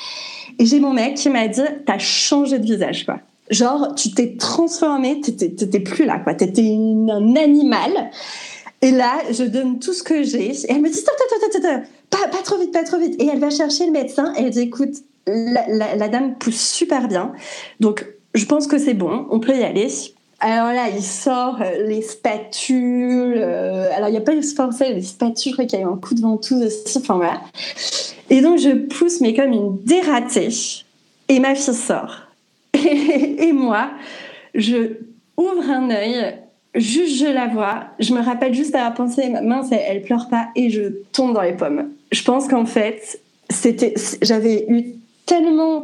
Et 0.59 0.66
j'ai 0.66 0.81
mon 0.81 0.92
mec 0.92 1.14
qui 1.14 1.29
m'a 1.29 1.46
dit, 1.48 1.61
t'as 1.87 1.98
changé 1.98 2.59
de 2.59 2.64
visage, 2.64 3.05
quoi. 3.05 3.20
Genre, 3.51 3.94
tu 3.94 4.11
t'es 4.11 4.37
transformé, 4.37 5.20
t'étais 5.20 5.81
plus 5.81 6.05
là, 6.05 6.18
quoi. 6.18 6.35
T'étais 6.35 6.77
un 6.77 7.37
animal. 7.37 8.11
Et 8.83 8.90
là, 8.90 9.18
je 9.31 9.44
donne 9.44 9.79
tout 9.79 9.92
ce 9.92 10.03
que 10.03 10.22
j'ai. 10.22 10.51
Et 10.51 10.70
elle 10.70 10.83
me 10.83 10.88
dit, 10.88 10.94
stop, 10.94 11.14
stop, 11.14 11.38
stop, 11.38 11.62
stop, 11.62 11.83
pas, 12.11 12.29
pas 12.29 12.42
trop 12.42 12.59
vite, 12.59 12.72
pas 12.72 12.85
trop 12.85 12.98
vite. 12.98 13.20
Et 13.20 13.27
elle 13.27 13.38
va 13.38 13.51
chercher 13.51 13.87
le 13.87 13.92
médecin 13.92 14.33
elle 14.37 14.51
dit, 14.51 14.61
écoute, 14.61 14.96
la, 15.27 16.09
dame 16.09 16.35
pousse 16.38 16.61
super 16.61 17.09
bien. 17.09 17.33
Donc, 17.81 18.07
je 18.35 18.44
pense 18.44 18.66
que 18.66 18.79
c'est 18.79 18.94
bon, 18.94 19.27
on 19.31 19.40
peut 19.40 19.57
y 19.57 19.64
aller. 19.64 19.88
Alors 20.40 20.72
là, 20.72 20.88
il 20.88 21.03
sort 21.03 21.61
euh, 21.61 21.88
les 21.88 22.03
spatules. 22.03 23.35
Euh, 23.37 23.88
alors, 23.94 24.09
il 24.09 24.12
n'y 24.12 24.18
a 24.18 24.22
pas 24.22 24.35
eu 24.35 24.42
français, 24.42 24.92
les 24.92 25.03
spatules, 25.03 25.51
je 25.51 25.57
crois 25.57 25.64
qu'il 25.64 25.81
y 25.81 25.83
a 25.83 25.85
eu 25.85 25.88
un 25.88 25.96
coup 25.96 26.14
de 26.14 26.20
ventouse 26.20 26.62
aussi. 26.62 26.98
Enfin, 26.98 27.16
voilà. 27.16 27.40
Et 28.31 28.40
donc, 28.40 28.59
je 28.59 28.70
pousse, 28.70 29.20
mais 29.20 29.35
comme 29.35 29.53
une 29.53 29.79
dératée. 29.83 30.51
Et 31.29 31.40
ma 31.40 31.55
fille 31.55 31.74
sort. 31.74 32.29
Et, 32.74 33.53
moi, 33.53 33.90
je 34.55 34.98
ouvre 35.37 35.68
un 35.70 35.90
œil, 35.90 36.37
juste 36.74 37.18
je 37.18 37.27
la 37.27 37.48
vois, 37.48 37.87
je 37.98 38.12
me 38.12 38.20
rappelle 38.20 38.55
juste 38.55 38.74
à 38.74 38.90
penser, 38.90 39.29
mince, 39.42 39.68
elle, 39.72 39.83
elle 39.87 40.03
pleure 40.03 40.29
pas, 40.29 40.48
et 40.57 40.70
je 40.70 40.83
tombe 41.12 41.35
dans 41.35 41.42
les 41.42 41.55
pommes. 41.55 41.90
Je 42.12 42.22
pense 42.22 42.48
qu'en 42.48 42.66
fait, 42.66 43.20
c'était, 43.51 43.94
j'avais 44.22 44.66
eu 44.68 44.94
tellement, 45.27 45.83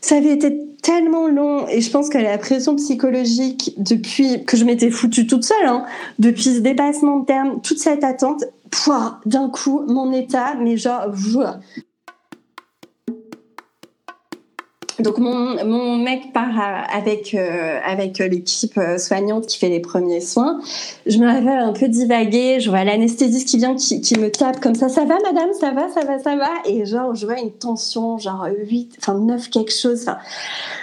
ça 0.00 0.16
avait 0.16 0.32
été 0.32 0.56
tellement 0.84 1.28
long 1.28 1.66
et 1.66 1.80
je 1.80 1.90
pense 1.90 2.10
que 2.10 2.18
la 2.18 2.36
pression 2.36 2.76
psychologique 2.76 3.72
depuis 3.78 4.44
que 4.44 4.56
je 4.58 4.64
m'étais 4.66 4.90
foutue 4.90 5.26
toute 5.26 5.42
seule, 5.42 5.66
hein, 5.66 5.86
depuis 6.18 6.42
ce 6.42 6.58
dépassement 6.60 7.20
de 7.20 7.24
terme, 7.24 7.60
toute 7.62 7.78
cette 7.78 8.04
attente, 8.04 8.44
d'un 9.24 9.48
coup, 9.48 9.82
mon 9.86 10.12
état, 10.12 10.54
mais 10.60 10.76
genre, 10.76 11.06
donc 15.00 15.18
mon, 15.18 15.64
mon, 15.64 15.96
mec 15.96 16.32
part 16.32 16.86
avec 16.92 17.34
euh, 17.34 17.80
avec 17.84 18.18
l'équipe 18.18 18.78
euh, 18.78 18.98
soignante 18.98 19.46
qui 19.46 19.58
fait 19.58 19.68
les 19.68 19.80
premiers 19.80 20.20
soins. 20.20 20.60
Je 21.06 21.18
me 21.18 21.26
rappelle 21.26 21.48
un 21.48 21.72
peu 21.72 21.88
divaguer, 21.88 22.60
je 22.60 22.70
vois 22.70 22.84
l'anesthésiste 22.84 23.48
qui 23.48 23.56
vient 23.58 23.74
qui, 23.74 24.00
qui, 24.00 24.18
me 24.18 24.30
tape 24.30 24.60
comme 24.60 24.74
ça, 24.74 24.88
ça 24.88 25.04
va 25.04 25.18
madame, 25.20 25.52
ça 25.58 25.72
va, 25.72 25.88
ça 25.88 26.04
va, 26.04 26.18
ça 26.18 26.36
va? 26.36 26.50
Et 26.66 26.86
genre 26.86 27.14
je 27.14 27.26
vois 27.26 27.40
une 27.40 27.50
tension 27.50 28.18
genre 28.18 28.46
8 28.68 28.96
enfin 28.98 29.14
9 29.14 29.50
quelque 29.50 29.72
chose. 29.72 30.02
Enfin 30.02 30.18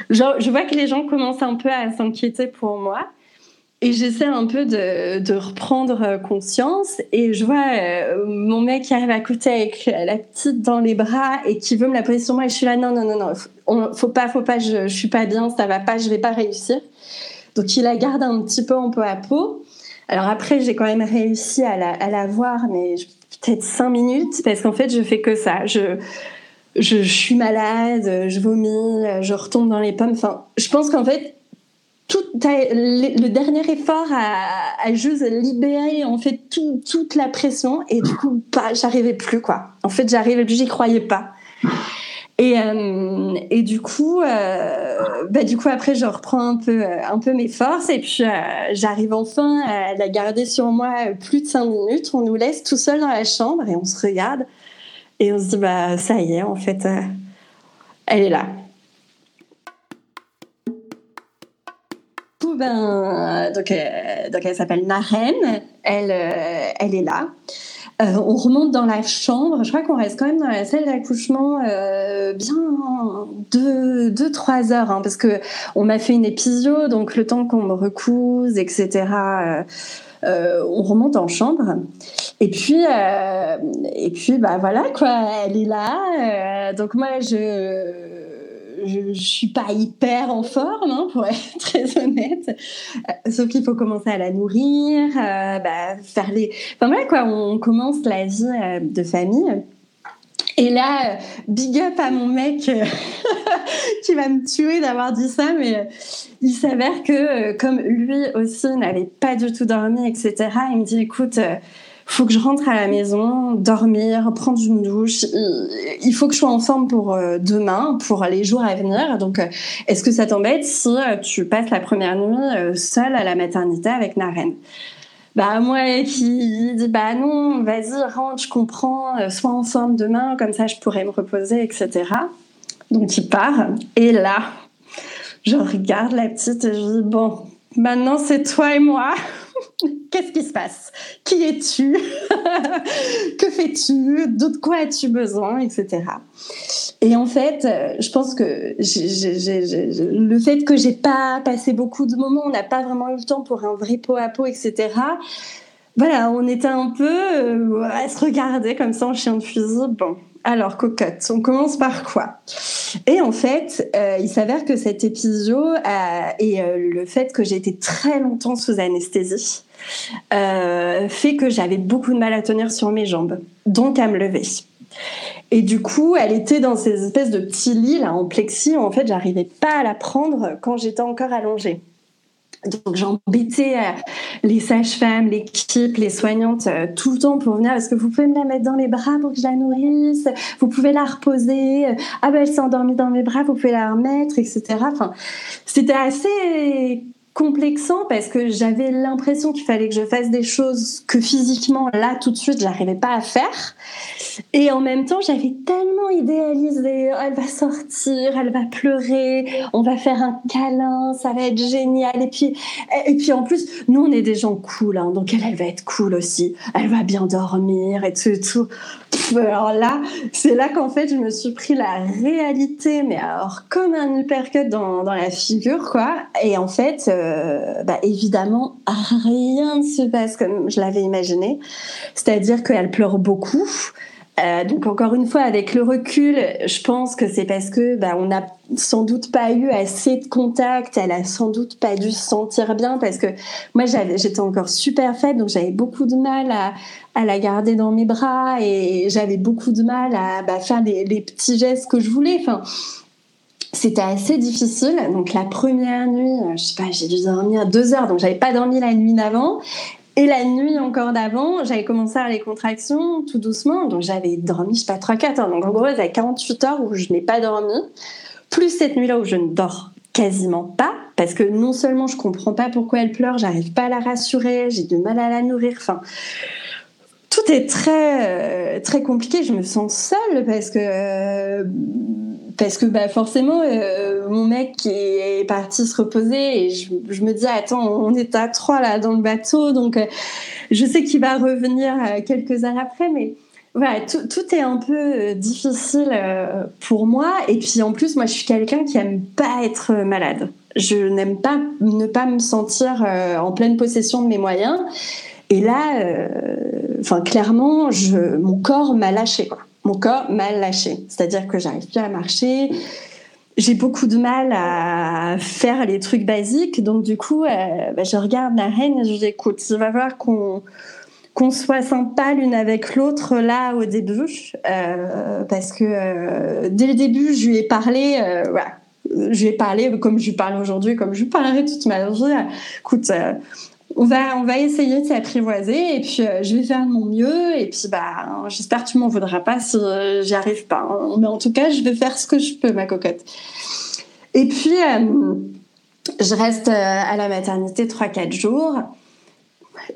genre 0.09 0.33
je 0.39 0.49
vois 0.49 0.63
que 0.63 0.75
les 0.75 0.87
gens 0.87 1.05
commencent 1.05 1.41
un 1.41 1.55
peu 1.55 1.69
à 1.69 1.91
s'inquiéter 1.91 2.47
pour 2.47 2.77
moi. 2.77 3.07
Et 3.83 3.93
j'essaie 3.93 4.25
un 4.25 4.45
peu 4.45 4.65
de, 4.65 5.33
reprendre 5.33 6.03
euh, 6.03 6.17
conscience. 6.19 7.01
Et 7.11 7.33
je 7.33 7.43
vois 7.45 7.63
euh, 7.73 8.25
mon 8.27 8.61
mec 8.61 8.83
qui 8.83 8.93
arrive 8.93 9.09
à 9.09 9.19
côté 9.19 9.49
avec 9.49 9.85
la 9.87 10.17
petite 10.17 10.61
dans 10.61 10.79
les 10.79 10.93
bras 10.93 11.39
et 11.45 11.57
qui 11.57 11.75
veut 11.75 11.87
me 11.87 11.93
la 11.93 12.03
poser 12.03 12.19
sur 12.19 12.35
moi. 12.35 12.45
Et 12.45 12.49
je 12.49 12.53
suis 12.53 12.65
là 12.65 12.77
non 12.77 12.93
non 12.93 13.05
non 13.05 13.17
non. 13.17 13.93
Faut 13.93 14.09
pas 14.09 14.27
faut 14.27 14.41
pas 14.43 14.59
je, 14.59 14.87
je 14.87 14.95
suis 14.95 15.07
pas 15.07 15.25
bien 15.25 15.49
ça 15.49 15.65
va 15.65 15.79
pas 15.79 15.97
je 15.97 16.09
vais 16.09 16.19
pas 16.19 16.31
réussir. 16.31 16.79
Donc 17.55 17.75
il 17.75 17.83
la 17.83 17.95
garde 17.95 18.21
un 18.21 18.41
petit 18.41 18.63
peu 18.63 18.75
en 18.75 18.91
peau 18.91 19.01
à 19.01 19.15
peau. 19.15 19.63
Alors 20.07 20.27
après, 20.27 20.59
j'ai 20.59 20.75
quand 20.75 20.85
même 20.85 21.01
réussi 21.01 21.63
à 21.63 21.77
la, 21.77 21.91
à 21.91 22.09
la 22.09 22.27
voir, 22.27 22.67
mais 22.69 22.95
peut-être 23.41 23.63
cinq 23.63 23.89
minutes, 23.89 24.41
parce 24.43 24.61
qu'en 24.61 24.73
fait, 24.73 24.89
je 24.89 25.01
fais 25.01 25.21
que 25.21 25.35
ça. 25.35 25.65
Je, 25.65 25.97
je, 26.75 26.97
suis 27.01 27.35
malade, 27.35 28.27
je 28.27 28.39
vomis, 28.41 29.05
je 29.21 29.33
retombe 29.33 29.69
dans 29.69 29.79
les 29.79 29.93
pommes. 29.93 30.11
Enfin, 30.11 30.45
je 30.57 30.69
pense 30.69 30.89
qu'en 30.89 31.05
fait, 31.05 31.35
tout 32.11 32.23
le 32.33 33.27
dernier 33.29 33.61
effort 33.71 34.07
a, 34.11 34.93
juste 34.93 35.23
libéré 35.23 36.03
en 36.03 36.17
fait 36.17 36.41
tout, 36.49 36.81
toute 36.89 37.15
la 37.15 37.29
pression 37.29 37.83
et 37.87 38.01
du 38.01 38.13
coup, 38.15 38.43
pas, 38.51 38.73
j'arrivais 38.73 39.13
plus 39.13 39.39
quoi. 39.39 39.69
En 39.83 39.89
fait, 39.89 40.09
j'arrivais 40.09 40.43
plus, 40.43 40.55
j'y 40.55 40.67
croyais 40.67 40.99
pas. 40.99 41.29
Et, 42.37 42.59
euh, 42.59 43.35
et 43.49 43.61
du 43.61 43.79
coup, 43.79 44.21
euh, 44.21 45.27
bah, 45.29 45.43
du 45.43 45.55
coup 45.55 45.69
après 45.69 45.95
je 45.95 46.05
reprends 46.05 46.49
un 46.49 46.57
peu, 46.57 46.83
un 46.83 47.19
peu 47.19 47.33
mes 47.33 47.47
forces 47.47 47.89
et 47.89 47.99
puis 47.99 48.23
euh, 48.23 48.29
j'arrive 48.73 49.13
enfin 49.13 49.61
à 49.65 49.93
la 49.93 50.09
garder 50.09 50.45
sur 50.45 50.65
moi 50.65 50.93
plus 51.17 51.43
de 51.43 51.47
cinq 51.47 51.65
minutes. 51.65 52.09
On 52.13 52.21
nous 52.21 52.35
laisse 52.35 52.63
tout 52.63 52.77
seul 52.77 52.99
dans 52.99 53.07
la 53.07 53.23
chambre 53.23 53.63
et 53.69 53.75
on 53.77 53.85
se 53.85 54.05
regarde 54.05 54.45
et 55.19 55.31
on 55.31 55.39
se 55.39 55.49
dit 55.49 55.57
bah 55.57 55.97
ça 55.97 56.15
y 56.15 56.33
est 56.33 56.43
en 56.43 56.55
fait, 56.55 56.85
elle 58.05 58.23
est 58.23 58.29
là. 58.29 58.47
Ben, 62.61 63.51
donc, 63.53 63.73
donc 64.31 64.45
elle 64.45 64.55
s'appelle 64.55 64.85
Naren, 64.85 65.61
elle, 65.83 66.11
elle 66.79 66.95
est 66.95 67.03
là. 67.03 67.27
Euh, 68.01 68.15
on 68.15 68.35
remonte 68.35 68.71
dans 68.71 68.85
la 68.85 69.03
chambre. 69.03 69.63
Je 69.63 69.69
crois 69.69 69.83
qu'on 69.83 69.97
reste 69.97 70.17
quand 70.17 70.25
même 70.25 70.39
dans 70.39 70.47
la 70.47 70.65
salle 70.65 70.85
d'accouchement 70.85 71.59
euh, 71.67 72.33
bien 72.33 72.55
deux, 73.51 74.09
deux, 74.09 74.31
trois 74.31 74.71
heures, 74.73 74.89
hein, 74.89 75.01
parce 75.03 75.17
que 75.17 75.39
on 75.75 75.83
m'a 75.83 75.99
fait 75.99 76.13
une 76.13 76.25
épisio, 76.25 76.87
donc 76.87 77.15
le 77.15 77.27
temps 77.27 77.45
qu'on 77.45 77.61
me 77.61 77.73
recouse, 77.73 78.57
etc. 78.57 79.05
Euh, 80.23 80.63
on 80.67 80.81
remonte 80.81 81.15
en 81.15 81.27
chambre. 81.27 81.75
Et 82.39 82.49
puis, 82.49 82.83
et 83.95 84.11
puis, 84.11 84.37
bah 84.39 84.57
voilà 84.59 84.85
quoi, 84.95 85.27
elle 85.45 85.57
est 85.57 85.65
là. 85.65 86.73
donc 86.73 86.95
moi, 86.95 87.19
je 87.19 87.91
je, 88.85 88.99
ne 88.99 89.13
suis 89.13 89.47
pas 89.47 89.67
hyper 89.71 90.29
en 90.29 90.43
forme, 90.43 90.91
hein, 90.91 91.07
pour 91.11 91.25
être 91.25 91.57
très 91.59 91.97
honnête. 91.97 92.49
Euh, 92.49 93.31
sauf 93.31 93.47
qu'il 93.47 93.63
faut 93.63 93.75
commencer 93.75 94.09
à 94.09 94.17
la 94.17 94.31
nourrir, 94.31 95.09
euh, 95.17 95.59
bah, 95.59 95.97
faire 96.03 96.31
les. 96.31 96.51
Enfin 96.75 96.87
voilà 96.87 97.05
quoi, 97.05 97.25
on 97.25 97.57
commence 97.59 98.03
la 98.05 98.25
vie 98.25 98.45
euh, 98.45 98.79
de 98.81 99.03
famille. 99.03 99.63
Et 100.57 100.69
là, 100.69 101.17
big 101.47 101.79
up 101.79 101.93
à 101.97 102.11
mon 102.11 102.27
mec 102.27 102.59
qui 104.05 104.13
va 104.13 104.27
me 104.27 104.45
tuer 104.45 104.81
d'avoir 104.81 105.13
dit 105.13 105.29
ça, 105.29 105.53
mais 105.57 105.87
il 106.41 106.51
s'avère 106.51 107.03
que 107.03 107.53
comme 107.53 107.79
lui 107.79 108.25
aussi 108.35 108.67
n'avait 108.75 109.09
pas 109.19 109.35
du 109.35 109.53
tout 109.53 109.65
dormi, 109.65 110.07
etc., 110.07 110.49
il 110.71 110.79
me 110.79 110.83
dit 110.83 110.99
écoute, 110.99 111.39
faut 112.11 112.25
que 112.25 112.33
je 112.33 112.39
rentre 112.39 112.67
à 112.67 112.75
la 112.75 112.87
maison, 112.87 113.53
dormir, 113.53 114.33
prendre 114.35 114.59
une 114.61 114.81
douche. 114.81 115.25
Il 116.03 116.11
faut 116.13 116.27
que 116.27 116.33
je 116.33 116.39
sois 116.39 116.49
en 116.49 116.59
forme 116.59 116.89
pour 116.89 117.13
euh, 117.13 117.37
demain, 117.37 117.97
pour 118.05 118.25
les 118.25 118.43
jours 118.43 118.61
à 118.61 118.75
venir. 118.75 119.17
Donc, 119.17 119.39
euh, 119.39 119.45
est-ce 119.87 120.03
que 120.03 120.11
ça 120.11 120.25
t'embête 120.25 120.65
si 120.65 120.89
euh, 120.89 121.15
tu 121.15 121.45
passes 121.45 121.69
la 121.69 121.79
première 121.79 122.17
nuit 122.17 122.77
seule 122.77 123.15
à 123.15 123.23
la 123.23 123.35
maternité 123.35 123.89
avec 123.89 124.17
Naren 124.17 124.53
bah 125.33 125.61
moi 125.61 126.03
qui 126.03 126.75
dit 126.75 126.87
bah 126.89 127.13
non 127.13 127.63
vas-y 127.63 127.93
rentre 128.13 128.43
je 128.43 128.49
comprends 128.49 129.29
sois 129.29 129.51
en 129.51 129.63
forme 129.63 129.95
demain 129.95 130.35
comme 130.37 130.51
ça 130.51 130.67
je 130.67 130.75
pourrais 130.75 131.05
me 131.05 131.09
reposer 131.09 131.63
etc 131.63 132.03
donc 132.89 133.15
il 133.15 133.29
part 133.29 133.67
et 133.95 134.11
là 134.11 134.39
je 135.43 135.55
regarde 135.55 136.11
la 136.11 136.27
petite 136.27 136.65
et 136.65 136.73
je 136.73 136.79
dis 136.79 137.01
bon 137.03 137.45
maintenant 137.77 138.17
c'est 138.17 138.43
toi 138.43 138.75
et 138.75 138.79
moi 138.79 139.13
Qu'est-ce 140.11 140.31
qui 140.31 140.43
se 140.43 140.53
passe? 140.53 140.91
Qui 141.23 141.43
es-tu? 141.43 141.97
Que 143.39 143.49
fais-tu? 143.49 144.27
De 144.27 144.57
quoi 144.57 144.77
as-tu 144.77 145.07
besoin? 145.07 145.59
Etc. 145.59 145.87
Et 147.01 147.15
en 147.15 147.25
fait, 147.25 147.67
je 147.99 148.11
pense 148.11 148.35
que 148.35 148.75
le 148.77 150.39
fait 150.39 150.63
que 150.63 150.75
j'ai 150.75 150.93
pas 150.93 151.41
passé 151.43 151.73
beaucoup 151.73 152.05
de 152.05 152.15
moments, 152.15 152.43
on 152.45 152.49
n'a 152.49 152.63
pas 152.63 152.83
vraiment 152.83 153.09
eu 153.09 153.15
le 153.15 153.23
temps 153.23 153.41
pour 153.41 153.63
un 153.63 153.75
vrai 153.75 153.97
pot 153.97 154.17
à 154.17 154.29
pot, 154.29 154.45
etc. 154.45 154.89
Voilà, 155.97 156.31
on 156.31 156.47
était 156.47 156.67
un 156.67 156.91
peu 156.91 157.09
euh, 157.09 157.83
à 157.83 158.07
se 158.07 158.23
regarder 158.23 158.75
comme 158.75 158.93
ça 158.93 159.07
en 159.07 159.13
chien 159.13 159.35
de 159.35 159.43
fusil. 159.43 159.87
Bon, 159.89 160.15
alors, 160.43 160.77
cocotte, 160.77 161.29
on 161.29 161.41
commence 161.41 161.77
par 161.77 162.03
quoi? 162.03 162.39
Et 163.07 163.19
en 163.19 163.31
fait, 163.31 163.91
euh, 163.95 164.17
il 164.19 164.29
s'avère 164.29 164.63
que 164.63 164.77
cet 164.77 165.03
épisode 165.03 165.79
et 166.39 166.61
euh, 166.61 166.77
le 166.77 167.05
fait 167.05 167.33
que 167.33 167.43
j'ai 167.43 167.57
été 167.57 167.75
très 167.75 168.19
longtemps 168.19 168.55
sous 168.55 168.79
anesthésie 168.79 169.63
euh, 170.33 171.09
fait 171.09 171.35
que 171.35 171.49
j'avais 171.49 171.77
beaucoup 171.77 172.13
de 172.13 172.19
mal 172.19 172.33
à 172.33 172.41
tenir 172.41 172.71
sur 172.71 172.91
mes 172.91 173.05
jambes, 173.05 173.39
donc 173.65 173.99
à 173.99 174.07
me 174.07 174.17
lever. 174.17 174.43
Et 175.51 175.61
du 175.61 175.81
coup, 175.81 176.15
elle 176.15 176.33
était 176.33 176.59
dans 176.59 176.75
ces 176.75 177.05
espèces 177.05 177.29
de 177.29 177.39
petits 177.39 177.73
lits 177.73 177.99
là 177.99 178.13
en 178.13 178.25
plexi 178.25 178.75
en 178.77 178.91
fait, 178.91 179.07
j'arrivais 179.07 179.47
pas 179.59 179.79
à 179.79 179.83
la 179.83 179.93
prendre 179.93 180.57
quand 180.61 180.77
j'étais 180.77 181.01
encore 181.01 181.33
allongée. 181.33 181.81
Donc 182.65 182.95
j'embêtais 182.95 183.75
euh, 183.75 183.91
les 184.43 184.59
sages-femmes, 184.59 185.29
l'équipe, 185.29 185.97
les 185.97 186.11
soignantes 186.11 186.67
euh, 186.67 186.85
tout 186.95 187.13
le 187.13 187.17
temps 187.17 187.39
pour 187.39 187.55
venir. 187.55 187.73
Est-ce 187.73 187.89
que 187.89 187.95
vous 187.95 188.09
pouvez 188.09 188.27
me 188.27 188.35
la 188.35 188.43
mettre 188.43 188.63
dans 188.63 188.75
les 188.75 188.87
bras 188.87 189.17
pour 189.19 189.31
que 189.31 189.37
je 189.37 189.43
la 189.43 189.55
nourrisse? 189.55 190.27
Vous 190.59 190.67
pouvez 190.67 190.91
la 190.91 191.05
reposer 191.05 191.85
Ah 192.21 192.29
ben 192.29 192.41
elle 192.41 192.47
s'est 192.47 192.59
endormie 192.59 192.95
dans 192.95 193.09
mes 193.09 193.23
bras, 193.23 193.41
vous 193.41 193.55
pouvez 193.55 193.71
la 193.71 193.93
remettre, 193.93 194.37
etc. 194.37 194.61
Enfin, 194.79 195.13
c'était 195.65 195.93
assez 195.93 197.03
complexant 197.33 198.05
parce 198.09 198.27
que 198.27 198.49
j'avais 198.49 198.91
l'impression 198.91 199.53
qu'il 199.53 199.63
fallait 199.63 199.89
que 199.89 199.95
je 199.95 200.05
fasse 200.05 200.29
des 200.31 200.43
choses 200.43 201.03
que 201.07 201.19
physiquement 201.19 201.89
là 201.93 202.15
tout 202.19 202.31
de 202.31 202.37
suite 202.37 202.59
j'arrivais 202.59 202.95
pas 202.95 203.13
à 203.13 203.21
faire. 203.21 203.75
Et 204.53 204.71
en 204.71 204.81
même 204.81 205.05
temps 205.05 205.21
j'avais 205.21 205.53
tellement 205.65 206.09
idéalisé 206.09 207.11
oh, 207.13 207.17
elle 207.23 207.33
va 207.33 207.47
sortir 207.47 208.37
elle 208.37 208.51
va 208.51 208.65
pleurer 208.71 209.45
on 209.73 209.81
va 209.81 209.97
faire 209.97 210.21
un 210.21 210.41
câlin 210.49 211.13
ça 211.13 211.33
va 211.33 211.47
être 211.47 211.57
génial. 211.57 212.21
Et 212.21 212.29
puis 212.29 212.57
et 213.05 213.15
puis 213.15 213.31
en 213.31 213.43
plus 213.43 213.85
nous 213.87 214.05
on 214.05 214.11
est 214.11 214.21
des 214.21 214.35
gens 214.35 214.55
cool 214.55 214.97
hein, 214.97 215.11
donc 215.11 215.33
elle 215.33 215.41
elle 215.43 215.55
va 215.55 215.65
être 215.65 215.83
cool 215.83 216.13
aussi. 216.15 216.55
Elle 216.73 216.87
va 216.87 217.03
bien 217.03 217.25
dormir 217.25 218.03
et 218.03 218.13
tout 218.13 218.29
et 218.29 218.39
tout. 218.39 218.67
Alors 219.35 219.73
là, 219.73 220.01
c'est 220.31 220.55
là 220.55 220.69
qu'en 220.69 220.89
fait, 220.89 221.07
je 221.07 221.15
me 221.15 221.29
suis 221.29 221.51
pris 221.51 221.75
la 221.75 221.99
réalité, 222.21 223.03
mais 223.03 223.17
alors 223.17 223.63
comme 223.69 223.93
un 223.93 224.19
uppercut 224.19 224.69
dans, 224.69 225.03
dans 225.03 225.13
la 225.13 225.29
figure, 225.29 225.89
quoi. 225.89 226.15
Et 226.43 226.57
en 226.57 226.67
fait, 226.67 227.09
euh, 227.21 227.83
bah, 227.83 227.99
évidemment, 228.03 228.77
rien 228.87 229.77
ne 229.77 229.83
se 229.83 230.03
passe 230.03 230.37
comme 230.37 230.69
je 230.69 230.79
l'avais 230.79 231.01
imaginé. 231.01 231.59
C'est-à-dire 232.15 232.63
qu'elle 232.63 232.91
pleure 232.91 233.17
beaucoup. 233.17 233.67
Euh, 234.39 234.63
donc 234.63 234.87
encore 234.87 235.13
une 235.13 235.27
fois, 235.27 235.41
avec 235.41 235.73
le 235.73 235.83
recul, 235.83 236.37
je 236.65 236.81
pense 236.81 237.15
que 237.15 237.27
c'est 237.27 237.43
parce 237.43 237.69
que 237.69 237.95
bah, 237.95 238.15
on 238.17 238.27
n'a 238.27 238.47
sans 238.75 239.03
doute 239.03 239.31
pas 239.31 239.51
eu 239.51 239.69
assez 239.69 240.17
de 240.17 240.27
contact. 240.27 240.97
Elle 240.97 241.11
a 241.11 241.23
sans 241.23 241.49
doute 241.49 241.79
pas 241.79 241.95
dû 241.95 242.11
se 242.11 242.27
sentir 242.29 242.75
bien 242.75 242.97
parce 242.97 243.17
que 243.17 243.27
moi 243.75 243.85
j'étais 243.85 244.39
encore 244.39 244.69
super 244.69 245.15
faible, 245.17 245.39
donc 245.39 245.49
j'avais 245.49 245.71
beaucoup 245.71 246.05
de 246.05 246.15
mal 246.15 246.49
à, 246.49 246.73
à, 247.13 247.25
la 247.25 247.39
garder 247.39 247.75
dans 247.75 247.91
mes 247.91 248.05
bras 248.05 248.57
et 248.61 249.09
j'avais 249.09 249.37
beaucoup 249.37 249.73
de 249.73 249.83
mal 249.83 250.15
à 250.15 250.41
bah, 250.43 250.59
faire 250.59 250.81
les, 250.81 251.03
les, 251.03 251.21
petits 251.21 251.59
gestes 251.59 251.91
que 251.91 251.99
je 251.99 252.09
voulais. 252.09 252.37
Enfin, 252.39 252.63
c'était 253.73 254.01
assez 254.01 254.37
difficile. 254.37 254.97
Donc 255.13 255.33
la 255.33 255.43
première 255.43 256.07
nuit, 256.07 256.39
je 256.55 256.63
sais 256.63 256.75
pas, 256.75 256.91
j'ai 256.91 257.07
dû 257.07 257.23
dormir 257.23 257.65
deux 257.65 257.93
heures, 257.93 258.07
donc 258.07 258.19
j'avais 258.19 258.35
pas 258.35 258.53
dormi 258.53 258.79
la 258.79 258.93
nuit 258.93 259.13
d'avant. 259.13 259.59
Et 260.17 260.25
la 260.25 260.43
nuit 260.43 260.77
encore 260.77 261.13
d'avant, 261.13 261.63
j'avais 261.63 261.85
commencé 261.85 262.17
à 262.17 262.21
avoir 262.21 262.33
les 262.33 262.41
contractions 262.41 263.23
tout 263.23 263.39
doucement. 263.39 263.85
Donc 263.85 264.01
j'avais 264.01 264.35
dormi, 264.35 264.75
je 264.75 264.81
sais 264.81 264.85
pas, 264.85 264.97
3-4 264.97 265.39
heures. 265.39 265.49
Donc 265.49 265.65
en 265.65 265.69
gros, 265.69 265.85
j'avais 265.85 266.11
48 266.11 266.63
heures 266.65 266.83
où 266.83 266.93
je 266.93 267.13
n'ai 267.13 267.21
pas 267.21 267.39
dormi. 267.39 267.73
Plus 268.49 268.69
cette 268.77 268.97
nuit-là 268.97 269.19
où 269.19 269.23
je 269.23 269.37
ne 269.37 269.47
dors 269.47 269.91
quasiment 270.11 270.63
pas. 270.63 270.93
Parce 271.15 271.33
que 271.33 271.43
non 271.43 271.71
seulement 271.71 272.07
je 272.07 272.17
comprends 272.17 272.53
pas 272.53 272.69
pourquoi 272.69 272.99
elle 272.99 273.11
pleure, 273.11 273.37
j'arrive 273.37 273.71
pas 273.73 273.83
à 273.83 273.89
la 273.89 273.99
rassurer, 273.99 274.69
j'ai 274.69 274.83
du 274.83 274.97
mal 274.97 275.17
à 275.17 275.29
la 275.29 275.41
nourrir. 275.41 275.77
Enfin, 275.77 276.01
tout 277.29 277.49
est 277.49 277.69
très, 277.69 278.77
euh, 278.77 278.79
très 278.81 279.03
compliqué. 279.03 279.43
Je 279.43 279.53
me 279.53 279.61
sens 279.61 279.95
seule 279.95 280.45
parce 280.45 280.71
que. 280.71 280.79
Euh, 280.79 281.63
parce 282.57 282.77
que 282.77 282.85
bah 282.85 283.07
forcément 283.07 283.61
euh, 283.63 284.27
mon 284.29 284.45
mec 284.45 284.85
est 284.85 285.45
parti 285.47 285.85
se 285.85 285.95
reposer 285.95 286.65
et 286.65 286.69
je, 286.69 287.23
me 287.23 287.33
dis 287.33 287.45
attends 287.45 287.87
on 288.01 288.13
est 288.15 288.35
à 288.35 288.47
trois 288.47 288.81
là 288.81 288.99
dans 288.99 289.11
le 289.11 289.21
bateau 289.21 289.71
donc 289.71 289.97
euh, 289.97 290.05
je 290.71 290.85
sais 290.85 291.03
qu'il 291.03 291.21
va 291.21 291.37
revenir 291.37 291.93
euh, 291.93 292.21
quelques 292.25 292.63
heures 292.63 292.77
après 292.79 293.09
mais 293.09 293.35
voilà 293.73 294.01
tout, 294.01 294.27
tout 294.27 294.53
est 294.53 294.61
un 294.61 294.77
peu 294.77 295.33
difficile 295.33 296.11
pour 296.81 297.07
moi. 297.07 297.31
Et 297.47 297.57
puis 297.57 297.81
en 297.81 297.93
plus 297.93 298.17
moi 298.17 298.25
je 298.25 298.33
suis 298.33 298.45
quelqu'un 298.45 298.83
qui 298.83 298.97
aime 298.97 299.21
pas 299.21 299.63
être 299.63 299.93
malade. 300.03 300.49
Je 300.75 300.97
n'aime 301.07 301.39
pas 301.39 301.57
ne 301.79 302.05
pas 302.05 302.25
me 302.25 302.39
sentir 302.39 303.05
en 303.39 303.53
pleine 303.53 303.77
possession 303.77 304.23
de 304.23 304.27
mes 304.27 304.37
moyens. 304.37 304.77
Et 305.49 305.61
là 305.61 306.01
enfin 306.99 307.21
clairement 307.21 307.89
mon 308.41 308.59
corps 308.59 308.93
m'a 308.93 309.13
lâché 309.13 309.47
quoi 309.47 309.59
mon 309.83 309.95
corps 309.95 310.29
m'a 310.29 310.51
lâché. 310.51 311.05
C'est-à-dire 311.07 311.47
que 311.47 311.59
j'arrive 311.59 311.87
plus 311.87 311.99
à 311.99 312.09
marcher. 312.09 312.71
j'ai 313.57 313.73
beaucoup 313.73 314.07
de 314.07 314.17
mal 314.17 314.51
à 314.53 315.37
faire 315.39 315.85
les 315.85 315.99
trucs 315.99 316.25
basiques. 316.25 316.83
Donc, 316.83 317.03
du 317.03 317.17
coup, 317.17 317.43
euh, 317.43 317.47
bah, 317.95 318.03
je 318.03 318.17
regarde 318.17 318.57
la 318.57 318.67
reine 318.67 318.99
et 318.99 319.05
je 319.05 319.17
dis 319.17 319.25
écoute, 319.25 319.61
il 319.69 319.77
va 319.77 319.91
falloir 319.91 320.17
qu'on 320.17 320.63
qu'on 321.33 321.49
soit 321.49 321.81
sympa 321.81 322.33
l'une 322.33 322.53
avec 322.53 322.97
l'autre 322.97 323.37
là 323.37 323.73
au 323.73 323.85
début 323.85 324.51
euh, 324.69 325.45
parce 325.45 325.71
que 325.71 325.85
euh, 325.85 326.67
dès 326.69 326.87
le 326.87 326.93
début 326.93 327.33
je 327.33 327.47
lui 327.47 327.57
ai 327.57 327.63
parlé 327.63 328.19
voilà 328.49 328.79
je 329.09 329.39
lui 329.39 329.47
ai 329.47 329.53
parlé 329.53 329.97
comme 329.97 330.19
je 330.19 330.25
lui 330.25 330.35
parle 330.35 330.61
aujourd'hui 330.61 330.97
comme 330.97 331.13
je 331.13 331.23
lui 331.23 331.29
parlerai 331.29 331.63
toute 331.63 331.85
ma 331.85 332.09
vie 332.09 332.25
écoute 332.81 333.09
on 333.95 334.05
va, 334.05 334.37
on 334.37 334.43
va 334.43 334.57
essayer 334.57 335.01
de 335.01 335.05
s'apprivoiser 335.05 335.95
et 335.95 336.01
puis 336.01 336.23
je 336.41 336.55
vais 336.55 336.63
faire 336.63 336.85
de 336.85 336.91
mon 336.91 337.05
mieux 337.05 337.57
et 337.57 337.67
puis 337.67 337.87
bah 337.89 338.45
j'espère 338.47 338.83
que 338.83 338.89
tu 338.89 338.97
m'en 338.97 339.07
voudras 339.07 339.39
pas 339.39 339.59
si 339.59 339.77
j'y 340.21 340.33
arrive 340.33 340.65
pas 340.67 340.87
hein. 340.89 341.15
mais 341.19 341.27
en 341.27 341.37
tout 341.37 341.51
cas 341.51 341.69
je 341.69 341.81
vais 341.81 341.93
faire 341.93 342.17
ce 342.17 342.27
que 342.27 342.39
je 342.39 342.55
peux 342.55 342.71
ma 342.71 342.85
cocotte 342.85 343.25
et 344.33 344.47
puis, 344.47 344.75
euh, 344.81 345.35
je 346.19 346.35
reste 346.35 346.67
euh, 346.67 346.71
à 346.73 347.17
la 347.17 347.27
maternité 347.27 347.85
3-4 347.85 348.31
jours. 348.31 348.75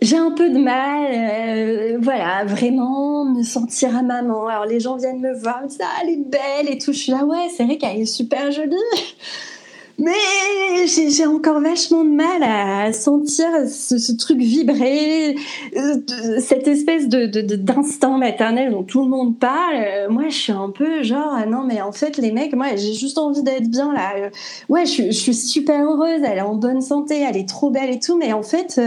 J'ai 0.02 0.18
un 0.18 0.32
peu 0.32 0.50
de 0.50 0.58
mal, 0.58 1.06
euh, 1.14 1.98
voilà, 2.02 2.44
vraiment 2.44 3.24
me 3.24 3.44
sentir 3.44 3.96
à 3.96 4.02
maman. 4.02 4.48
Alors 4.48 4.66
les 4.66 4.80
gens 4.80 4.98
viennent 4.98 5.22
me 5.22 5.34
voir, 5.34 5.62
me 5.62 5.68
disent 5.68 5.80
ah 5.82 6.02
elle 6.02 6.10
est 6.10 6.18
belle 6.18 6.74
et 6.74 6.78
tout. 6.78 6.92
Je 6.92 6.98
suis 6.98 7.12
là 7.12 7.24
ouais, 7.24 7.50
c'est 7.56 7.66
vrai 7.66 7.78
qu'elle 7.78 8.00
est 8.00 8.06
super 8.06 8.52
jolie. 8.52 8.76
Mais 9.98 10.12
j'ai 10.88 11.26
encore 11.26 11.62
vachement 11.62 12.04
de 12.04 12.10
mal 12.10 12.44
à 12.44 12.92
sentir 12.92 13.48
ce, 13.68 14.12
truc 14.18 14.40
vibrer, 14.40 15.36
euh, 15.78 16.40
cette 16.40 16.68
espèce 16.68 17.08
de 17.08 17.26
d'instinct 17.56 18.18
maternel 18.18 18.72
dont 18.72 18.84
tout 18.84 19.02
le 19.04 19.10
monde 19.10 19.40
parle. 19.40 19.76
Euh, 19.78 20.10
moi, 20.10 20.24
je 20.28 20.36
suis 20.36 20.52
un 20.52 20.70
peu 20.70 21.02
genre, 21.04 21.34
ah 21.34 21.46
non, 21.46 21.64
mais 21.64 21.82
en 21.82 21.94
fait, 21.94 22.18
les 22.18 22.34
mecs, 22.34 22.54
moi, 22.56 22.76
j'ai 22.76 22.94
juste 22.94 23.18
envie 23.18 23.42
d'être 23.42 23.70
bien 23.70 23.94
là. 23.94 24.16
Euh, 24.18 24.30
ouais, 24.68 24.86
je, 24.86 25.12
suis 25.12 25.34
super 25.34 25.82
heureuse, 25.86 26.22
elle 26.24 26.40
est 26.40 26.42
en 26.42 26.56
bonne 26.56 26.82
santé, 26.82 27.22
elle 27.22 27.38
est 27.38 27.48
trop 27.48 27.70
belle 27.70 27.90
et 27.90 28.00
tout, 28.00 28.18
mais 28.18 28.34
en 28.34 28.44
fait. 28.44 28.80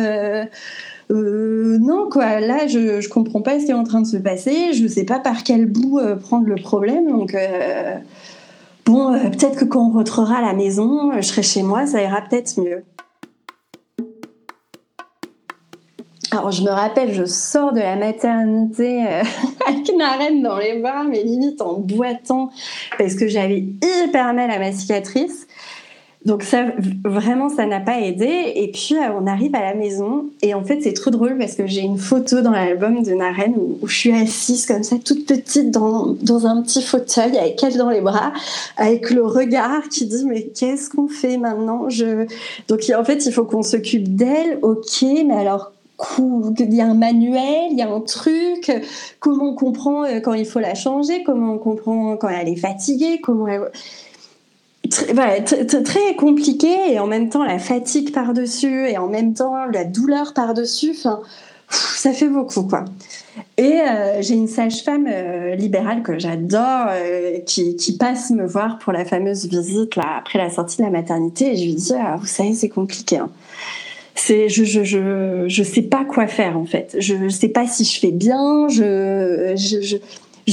non 1.11 2.09
quoi, 2.11 2.40
là 2.40 2.66
je, 2.66 3.01
je 3.01 3.09
comprends 3.09 3.40
pas 3.40 3.59
ce 3.59 3.64
qui 3.64 3.71
est 3.71 3.75
en 3.75 3.85
train 3.85 4.03
de 4.03 4.07
se 4.07 4.18
passer, 4.18 4.75
je 4.75 4.87
sais 4.87 5.05
pas 5.05 5.18
par 5.18 5.42
quel 5.42 5.64
bout 5.64 5.99
prendre 6.21 6.47
le 6.47 6.57
problème, 6.57 7.09
donc 7.09 7.35
bon, 8.88 9.12
euh, 9.12 9.31
peut-être 9.31 9.59
que 9.59 9.64
quand 9.64 9.87
on 9.87 9.92
rentrera 9.92 10.38
à 10.38 10.42
la 10.42 10.55
maison, 10.55 11.12
euh, 11.12 11.16
je 11.16 11.29
serai 11.29 11.42
chez 11.42 11.62
moi, 11.62 11.87
ça 11.87 12.03
ira 12.03 12.22
peut-être 12.22 12.61
mieux. 12.61 12.85
Alors 16.31 16.51
je 16.51 16.62
me 16.62 16.70
rappelle, 16.70 17.12
je 17.14 17.24
sors 17.24 17.72
de 17.72 17.81
la 17.81 17.96
maternité 17.96 19.07
euh, 19.07 19.22
avec 19.66 19.88
une 19.88 20.03
arène 20.03 20.42
dans 20.42 20.59
les 20.59 20.79
bras, 20.81 21.05
mais 21.05 21.22
limite 21.22 21.61
en 21.62 21.74
boitant, 21.74 22.51
parce 22.98 23.14
que 23.14 23.29
j'avais 23.29 23.64
hyper 24.05 24.35
mal 24.35 24.51
à 24.51 24.59
ma 24.59 24.72
cicatrice. 24.72 25.46
Donc 26.24 26.42
ça, 26.42 26.66
vraiment, 27.04 27.48
ça 27.48 27.64
n'a 27.64 27.81
pas 27.81 28.00
aidé. 28.00 28.52
Et 28.57 28.70
puis, 28.72 28.96
euh, 28.96 29.12
on 29.18 29.26
arrive 29.26 29.54
à 29.54 29.61
la 29.61 29.74
maison. 29.74 30.26
Et 30.42 30.52
en 30.52 30.64
fait, 30.64 30.81
c'est 30.83 30.92
trop 30.92 31.11
drôle 31.11 31.38
parce 31.38 31.54
que 31.54 31.66
j'ai 31.66 31.81
une 31.81 31.98
photo 31.98 32.40
dans 32.40 32.50
l'album 32.50 33.02
de 33.02 33.12
Naren 33.12 33.54
où, 33.57 33.87
je 33.87 33.96
suis 33.96 34.12
assise 34.12 34.66
comme 34.66 34.83
ça, 34.83 34.96
toute 35.02 35.26
petite, 35.26 35.70
dans, 35.70 36.16
un 36.46 36.62
petit 36.62 36.83
fauteuil 36.83 37.38
avec 37.38 37.62
elle 37.62 37.76
dans 37.76 37.90
les 37.90 38.00
bras, 38.00 38.33
avec 38.76 39.11
le 39.11 39.24
regard 39.24 39.88
qui 39.88 40.07
dit, 40.07 40.24
mais 40.26 40.46
qu'est-ce 40.46 40.90
qu'on 40.90 41.09
fait 41.09 41.38
maintenant? 41.38 41.87
Donc, 42.68 42.81
en 42.96 43.04
fait, 43.04 43.26
il 43.26 43.33
faut 43.33 43.44
qu'on 43.44 43.62
s'occupe 43.62 44.14
d'elle. 44.16 44.59
Ok, 44.62 45.02
mais 45.02 45.35
alors 45.35 45.72
il 46.61 46.74
y 46.74 46.81
a 46.81 46.87
un 46.87 46.94
manuel, 46.94 47.72
il 47.72 47.78
y 47.78 47.83
a 47.83 47.90
un 47.90 48.00
truc, 48.00 48.70
comment 49.18 49.50
on 49.50 49.54
comprend 49.54 50.04
euh, 50.04 50.20
quand 50.20 50.33
il 50.33 50.46
faut 50.46 50.61
la 50.61 50.74
changer, 50.74 51.24
comment 51.24 51.54
on 51.54 51.59
comprend 51.59 52.16
quand 52.16 52.28
elle 52.28 52.48
est 52.48 52.57
fatiguée, 52.57 53.20
comment 53.20 53.48
elle 53.48 53.68
très 54.88 56.16
compliqué 56.16 56.68
et 56.90 56.98
en 56.98 57.07
même 57.07 57.29
temps 57.29 57.44
la 57.44 57.59
fatigue 57.59 58.12
par-dessus 58.12 58.88
et 58.88 58.98
en 58.98 59.09
même 59.09 59.35
temps 59.35 59.66
la 59.66 59.85
douleur 59.85 60.35
par-dessus. 60.35 60.92
Enfin, 60.96 61.20
ça 61.68 62.12
fait 62.12 62.29
beaucoup 62.29 62.62
quoi. 62.62 62.85
Et 63.57 63.81
euh, 63.81 64.22
j'ai 64.22 64.35
une 64.35 64.48
sage-femme 64.48 65.07
euh, 65.11 65.55
libérale 65.55 66.03
que 66.03 66.18
j'adore 66.18 66.87
euh, 66.88 67.38
qui, 67.40 67.96
passe 67.98 68.31
me 68.31 68.46
voir 68.46 68.79
pour 68.79 68.92
la 68.92 69.05
fameuse 69.05 69.46
visite 69.46 69.96
là 69.96 70.18
après 70.18 70.38
la 70.38 70.51
sortie 70.51 70.79
de 70.79 70.83
la 70.83 70.90
maternité 70.90 71.53
et 71.53 71.57
je 71.57 71.64
lui 71.64 71.74
dis 71.74 71.92
ah, 71.94 72.16
vous 72.18 72.27
savez 72.27 72.55
c'est 72.55 72.68
compliqué. 72.68 73.18
Hein. 73.18 73.31
C'est 74.14 74.48
je, 74.48 74.64
je, 74.64 74.83
je 74.83 75.44
je 75.46 75.62
sais 75.62 75.83
pas 75.83 76.05
quoi 76.05 76.27
faire 76.27 76.59
en 76.59 76.64
fait. 76.64 76.96
Je, 76.98 77.29
sais 77.29 77.48
pas 77.48 77.66
si 77.66 77.85
je 77.85 78.01
fais 78.01 78.11
bien. 78.11 78.68
Je 78.68 79.55
je, 79.57 79.81
je 79.81 79.96